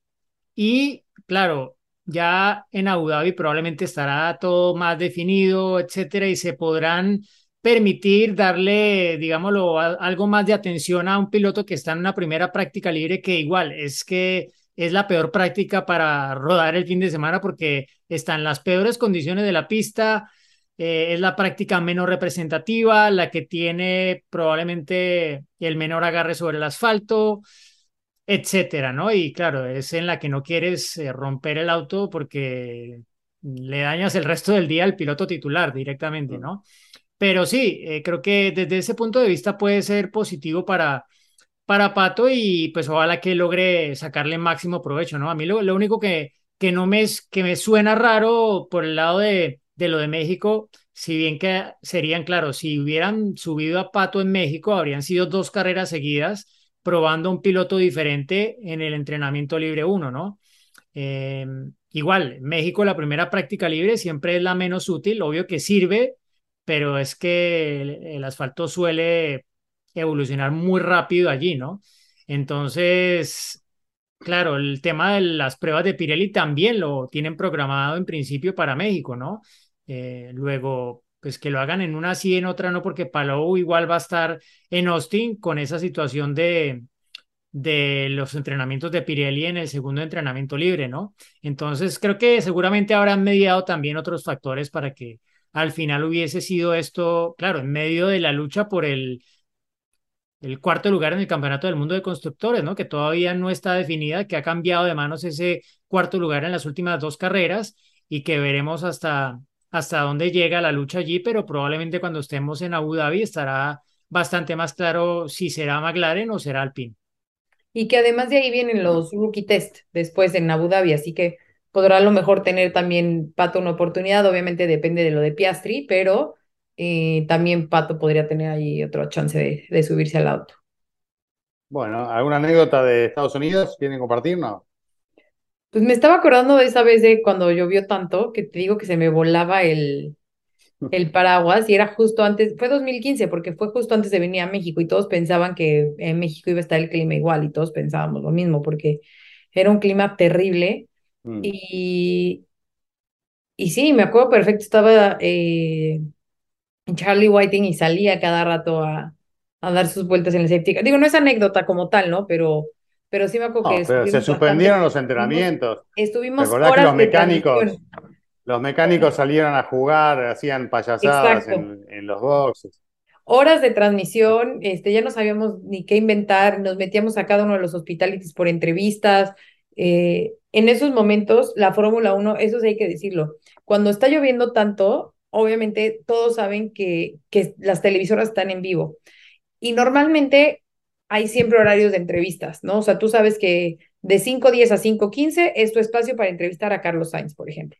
[0.54, 7.20] y claro, ya en Abu Dhabi probablemente estará todo más definido, etcétera, y se podrán
[7.62, 12.52] permitir darle, digámoslo, algo más de atención a un piloto que está en una primera
[12.52, 17.10] práctica libre que igual es que es la peor práctica para rodar el fin de
[17.10, 20.30] semana porque están las peores condiciones de la pista,
[20.82, 26.62] eh, es la práctica menos representativa, la que tiene probablemente el menor agarre sobre el
[26.62, 27.42] asfalto,
[28.26, 29.12] etcétera, ¿no?
[29.12, 33.02] Y claro, es en la que no quieres eh, romper el auto porque
[33.42, 36.64] le dañas el resto del día al piloto titular directamente, ¿no?
[37.18, 41.04] Pero sí, eh, creo que desde ese punto de vista puede ser positivo para,
[41.66, 45.30] para Pato y pues ojalá que logre sacarle máximo provecho, ¿no?
[45.30, 48.96] A mí lo, lo único que, que no me, que me suena raro por el
[48.96, 53.90] lado de, de lo de México, si bien que serían, claro, si hubieran subido a
[53.90, 56.46] Pato en México, habrían sido dos carreras seguidas
[56.82, 60.38] probando un piloto diferente en el entrenamiento libre 1, ¿no?
[60.94, 61.46] Eh,
[61.92, 66.16] igual, México la primera práctica libre siempre es la menos útil, obvio que sirve
[66.70, 69.46] pero es que el, asfalto suele
[69.92, 71.82] evolucionar muy rápido allí, ¿no?
[72.28, 73.64] Entonces,
[74.18, 78.76] claro, el tema de las pruebas de Pirelli también lo tienen programado en principio para
[78.76, 79.40] México, ¿no?
[79.92, 83.90] Eh, luego, pues que lo hagan en una sí, en otra no, porque Palou igual
[83.90, 86.84] va a estar en Austin con esa situación de,
[87.52, 91.14] de los entrenamientos de Pirelli en el segundo entrenamiento libre, ¿no?
[91.42, 95.20] Entonces, creo que seguramente habrán mediado también otros factores para que
[95.52, 99.22] al final hubiese sido esto, claro, en medio de la lucha por el,
[100.40, 102.74] el cuarto lugar en el Campeonato del Mundo de Constructores, ¿no?
[102.74, 106.64] Que todavía no está definida, que ha cambiado de manos ese cuarto lugar en las
[106.66, 107.76] últimas dos carreras
[108.08, 109.38] y que veremos hasta,
[109.70, 114.56] hasta dónde llega la lucha allí, pero probablemente cuando estemos en Abu Dhabi estará bastante
[114.56, 116.94] más claro si será McLaren o será Alpine.
[117.72, 121.38] Y que además de ahí vienen los rookie test después en Abu Dhabi, así que
[121.70, 125.86] podrá a lo mejor tener también Pato una oportunidad, obviamente depende de lo de Piastri,
[125.88, 126.34] pero
[126.76, 130.54] eh, también Pato podría tener ahí otra chance de, subirse al auto.
[131.68, 134.62] Bueno, ¿alguna anécdota de Estados Unidos quieren compartirnos?
[135.70, 138.86] Pues me estaba acordando de esa vez de cuando llovió tanto, que te digo que
[138.86, 140.16] se me volaba el,
[140.90, 144.48] el paraguas y era justo antes, fue 2015 porque fue justo antes de venir a
[144.50, 147.72] México y todos pensaban que en México iba a estar el clima igual y todos
[147.72, 149.00] pensábamos lo mismo porque
[149.52, 150.88] era un clima terrible
[151.24, 151.42] Mm.
[151.42, 152.46] Y,
[153.56, 156.00] y sí, me acuerdo perfecto, estaba eh,
[156.96, 159.14] Charlie Whiting y salía cada rato a,
[159.62, 162.26] a dar sus vueltas en el safety Digo, no es anécdota como tal, ¿no?
[162.26, 162.66] Pero,
[163.10, 164.10] pero sí me acuerdo que...
[164.10, 165.80] se suspendieron los entrenamientos.
[165.96, 167.78] Estuvimos horas que los mecánicos,
[168.44, 172.80] los mecánicos salieron a jugar, hacían payasadas en, en, los boxes.
[173.24, 177.54] Horas de transmisión, este, ya no sabíamos ni qué inventar, nos metíamos a cada uno
[177.54, 179.34] de los hospitalities por entrevistas,
[179.76, 184.52] eh, en esos momentos, la Fórmula 1, eso sí hay que decirlo, cuando está lloviendo
[184.52, 188.96] tanto, obviamente todos saben que, que las televisoras están en vivo.
[189.60, 190.59] Y normalmente
[191.10, 192.78] hay siempre horarios de entrevistas, ¿no?
[192.78, 196.80] O sea, tú sabes que de 5.10 a 5.15 es tu espacio para entrevistar a
[196.80, 197.78] Carlos Sainz, por ejemplo.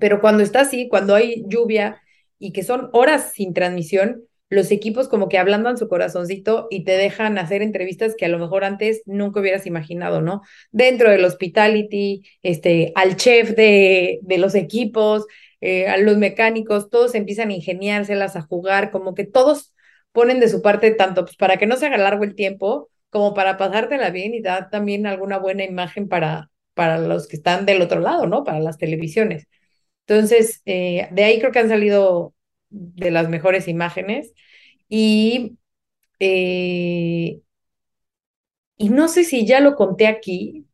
[0.00, 2.00] Pero cuando está así, cuando hay lluvia
[2.38, 6.92] y que son horas sin transmisión, los equipos como que ablandan su corazoncito y te
[6.92, 10.40] dejan hacer entrevistas que a lo mejor antes nunca hubieras imaginado, ¿no?
[10.70, 15.26] Dentro del hospitality, este, al chef de, de los equipos,
[15.60, 19.74] eh, a los mecánicos, todos empiezan a ingeniárselas, a jugar, como que todos
[20.16, 23.34] ponen de su parte tanto pues, para que no se haga largo el tiempo, como
[23.34, 27.82] para pasártela bien y dar también alguna buena imagen para, para los que están del
[27.82, 28.44] otro lado, ¿no?
[28.44, 29.48] Para las televisiones.
[30.06, 32.34] Entonces, eh, de ahí creo que han salido
[32.70, 34.32] de las mejores imágenes.
[34.88, 35.58] Y,
[36.20, 37.40] eh,
[38.78, 40.66] y no sé si ya lo conté aquí,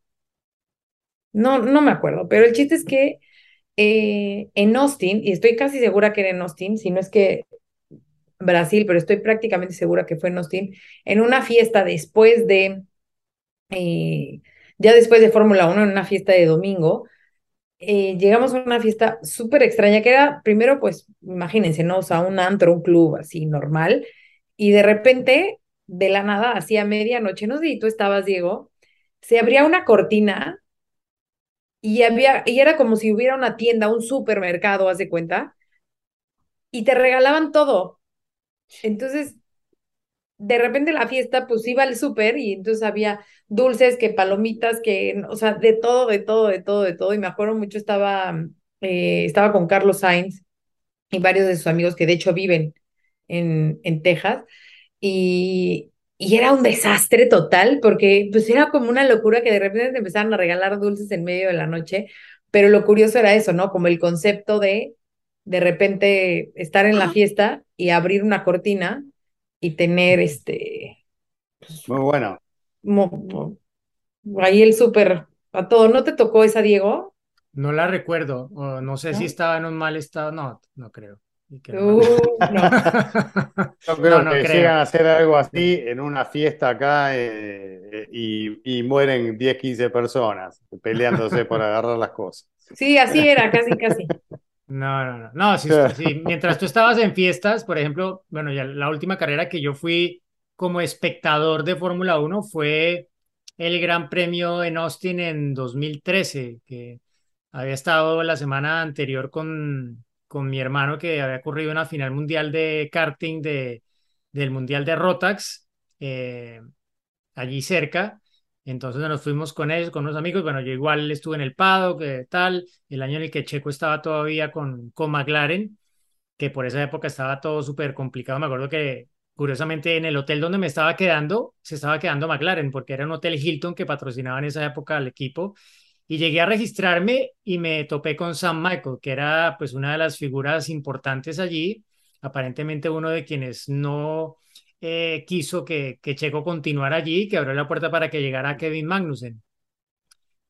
[1.31, 3.19] no, no me acuerdo, pero el chiste es que
[3.77, 7.45] eh, en Austin, y estoy casi segura que era en Austin, si no es que
[8.45, 10.75] Brasil, pero estoy prácticamente segura que fue en Austin,
[11.05, 12.83] en una fiesta después de,
[13.69, 14.41] eh,
[14.77, 17.07] ya después de Fórmula 1, en una fiesta de domingo,
[17.79, 21.99] eh, llegamos a una fiesta súper extraña, que era primero, pues, imagínense, ¿no?
[21.99, 24.05] O sea, un antro, un club así normal,
[24.57, 28.71] y de repente, de la nada, hacía medianoche, no sé si tú estabas, Diego,
[29.21, 30.61] se abría una cortina
[31.81, 35.55] y había, y era como si hubiera una tienda, un supermercado, haz de cuenta,
[36.71, 37.99] y te regalaban todo.
[38.83, 39.35] Entonces,
[40.37, 45.21] de repente la fiesta, pues iba al súper y entonces había dulces, que palomitas, que,
[45.29, 47.13] o sea, de todo, de todo, de todo, de todo.
[47.13, 48.35] Y me acuerdo mucho, estaba,
[48.81, 50.43] eh, estaba con Carlos Sainz
[51.11, 52.73] y varios de sus amigos que de hecho viven
[53.29, 54.43] en, en Texas.
[55.01, 59.91] Y, y era un desastre total porque pues era como una locura que de repente
[59.93, 62.07] te empezaron a regalar dulces en medio de la noche.
[62.51, 63.71] Pero lo curioso era eso, ¿no?
[63.71, 64.95] Como el concepto de
[65.45, 69.03] de repente estar en la fiesta y abrir una cortina
[69.59, 71.05] y tener este...
[71.59, 72.39] Pues, Muy bueno.
[74.41, 75.87] ahí el súper a todo.
[75.87, 77.15] ¿No te tocó esa, Diego?
[77.53, 81.19] No la recuerdo, o no sé si estaba en un mal estado, no, no creo.
[81.71, 82.61] Uh, no.
[83.87, 84.51] Yo creo No, no que creo.
[84.57, 89.89] llegan a hacer algo así en una fiesta acá eh, y, y mueren 10, 15
[89.89, 92.49] personas peleándose por agarrar las cosas.
[92.75, 94.13] Sí, así era, casi, casi.
[94.67, 95.31] No, no, no.
[95.33, 99.49] No, sí, sí, Mientras tú estabas en fiestas, por ejemplo, bueno, ya la última carrera
[99.49, 100.23] que yo fui
[100.55, 103.09] como espectador de Fórmula 1 fue
[103.57, 106.99] el Gran Premio en Austin en 2013, que
[107.51, 112.51] había estado la semana anterior con, con mi hermano que había ocurrido una final mundial
[112.51, 113.83] de karting de,
[114.31, 115.67] del Mundial de Rotax,
[115.99, 116.61] eh,
[117.35, 118.21] allí cerca.
[118.65, 120.43] Entonces nos fuimos con ellos, con unos amigos.
[120.43, 123.69] Bueno, yo igual estuve en el paddock, que tal, el año en el que Checo
[123.69, 125.77] estaba todavía con, con McLaren,
[126.37, 128.39] que por esa época estaba todo súper complicado.
[128.39, 132.71] Me acuerdo que, curiosamente, en el hotel donde me estaba quedando, se estaba quedando McLaren,
[132.71, 135.55] porque era un hotel Hilton que patrocinaba en esa época al equipo.
[136.07, 139.97] Y llegué a registrarme y me topé con Sam Michael, que era pues una de
[139.97, 141.83] las figuras importantes allí,
[142.21, 144.37] aparentemente uno de quienes no
[144.85, 148.85] eh, quiso que, que Checo continuara allí, que abrió la puerta para que llegara Kevin
[148.87, 149.41] Magnussen.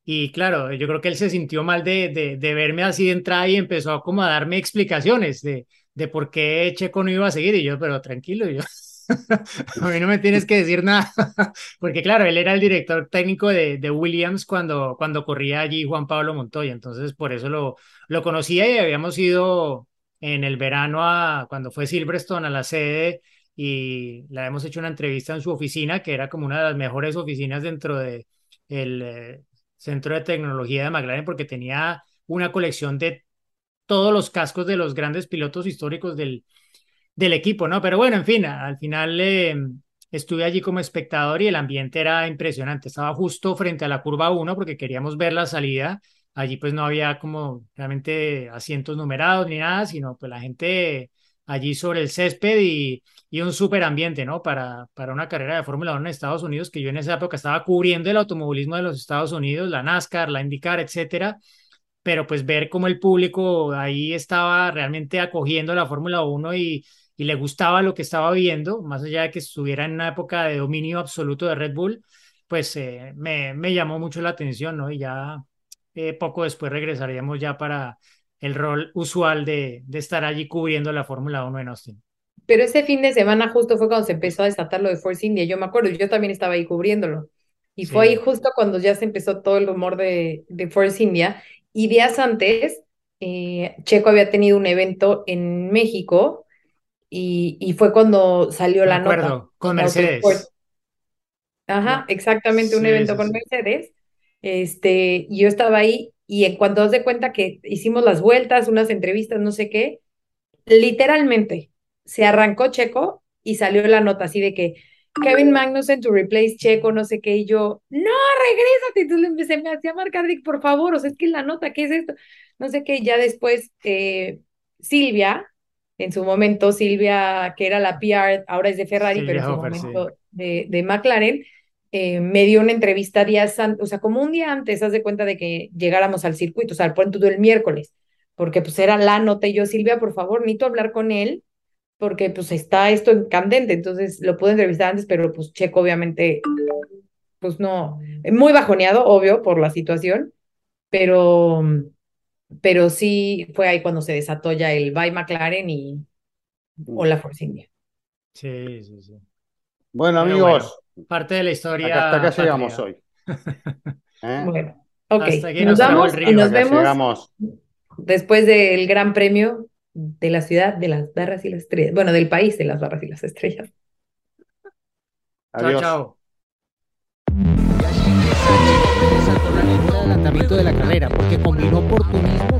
[0.05, 3.13] Y claro, yo creo que él se sintió mal de, de, de verme así de
[3.13, 7.31] entrada y empezó como a darme explicaciones de, de por qué Checo no iba a
[7.31, 7.55] seguir.
[7.55, 8.61] Y yo, pero tranquilo, yo,
[9.81, 11.11] a mí no me tienes que decir nada,
[11.79, 16.05] porque claro, él era el director técnico de, de Williams cuando, cuando corría allí Juan
[16.07, 17.75] Pablo Montoya, entonces por eso lo,
[18.09, 19.87] lo conocía y habíamos ido
[20.19, 23.21] en el verano a, cuando fue Silverstone a la sede
[23.55, 26.75] y le hemos hecho una entrevista en su oficina, que era como una de las
[26.75, 28.27] mejores oficinas dentro de
[28.69, 29.43] el eh,
[29.77, 33.25] centro de tecnología de McLaren, porque tenía una colección de
[33.85, 36.45] todos los cascos de los grandes pilotos históricos del,
[37.15, 37.81] del equipo, ¿no?
[37.81, 39.55] Pero bueno, en fin, al final eh,
[40.11, 42.87] estuve allí como espectador y el ambiente era impresionante.
[42.89, 46.01] Estaba justo frente a la curva 1 porque queríamos ver la salida.
[46.35, 51.11] Allí pues no había como realmente asientos numerados ni nada, sino pues la gente
[51.45, 54.41] allí sobre el césped y, y un súper ambiente, ¿no?
[54.41, 57.35] Para, para una carrera de Fórmula 1 en Estados Unidos, que yo en esa época
[57.37, 61.37] estaba cubriendo el automovilismo de los Estados Unidos, la NASCAR, la IndyCar, etcétera
[62.03, 66.85] pero pues ver cómo el público ahí estaba realmente acogiendo la Fórmula 1 y,
[67.15, 70.43] y le gustaba lo que estaba viendo, más allá de que estuviera en una época
[70.45, 72.03] de dominio absoluto de Red Bull,
[72.47, 74.91] pues eh, me, me, llamó mucho la atención, ¿no?
[74.91, 75.37] Y ya
[75.95, 77.97] eh, poco después regresaríamos ya para
[78.43, 82.03] el rol usual de, de estar allí cubriendo la Fórmula 1 en Austin.
[82.45, 85.25] Pero ese fin de semana justo fue cuando se empezó a desatar lo de Force
[85.25, 87.29] India, yo me acuerdo, yo también estaba ahí cubriéndolo.
[87.75, 87.95] Y sí.
[87.95, 91.41] fue ahí justo cuando ya se empezó todo el rumor de, de Force India.
[91.73, 92.81] Y días antes,
[93.19, 96.45] eh, Checo había tenido un evento en México
[97.09, 99.49] y, y fue cuando salió Me la acuerdo, nota.
[99.57, 100.53] con Mercedes.
[101.67, 103.31] Ajá, exactamente, un Sí, evento sí, con.
[103.31, 103.93] Mercedes.
[104.41, 108.89] Este, yo estaba ahí y en cuanto das de cuenta que hicimos las vueltas, unas
[108.89, 109.99] entrevistas, no sé qué,
[110.65, 111.69] literalmente
[112.05, 114.73] se arrancó Checo y salió la nota así de que
[115.21, 118.11] Kevin Magnussen to replace Checo, no sé qué, y yo, no,
[118.49, 119.01] regrésate.
[119.01, 121.83] Entonces empecé, me hacía marcar, Dick, por favor, o sea, es que la nota, ¿qué
[121.83, 122.15] es esto?
[122.57, 124.39] No sé qué, y ya después eh,
[124.79, 125.45] Silvia,
[125.99, 129.75] en su momento, Silvia, que era la PR, ahora es de Ferrari, pero en Silvia
[129.75, 129.87] su sí.
[129.87, 131.45] momento de, de McLaren,
[131.93, 135.03] eh, me dio una entrevista días antes, o sea, como un día antes, haz de
[135.03, 137.93] cuenta de que llegáramos al circuito, o sea, al punto del miércoles,
[138.35, 141.43] porque pues era la nota, y yo, Silvia, por favor, necesito hablar con él,
[141.97, 146.41] porque pues está esto en candente, entonces lo pude entrevistar antes, pero pues Checo obviamente,
[147.39, 147.99] pues no,
[148.31, 150.33] muy bajoneado, obvio, por la situación,
[150.89, 151.61] pero,
[152.59, 156.05] pero sí fue ahí cuando se desató ya el Bye McLaren y
[156.87, 157.69] Hola Force India.
[158.33, 159.13] Sí, sí, sí.
[159.91, 161.87] Bueno, Pero amigos, Parte de la historia.
[161.87, 162.97] acá, hasta acá llegamos hoy.
[164.21, 164.43] ¿eh?
[164.45, 167.33] Bueno, ok, Hasta aquí nos nos vamos y nos vemos llegamos.
[167.97, 172.29] después del Gran Premio de la ciudad de las barras y las estrellas, bueno, del
[172.29, 173.69] país de las barras y las estrellas.
[175.57, 175.81] Chao, Adiós.
[175.81, 176.17] chao.
[179.89, 182.59] Con la de la carrera, porque combinó oportunismo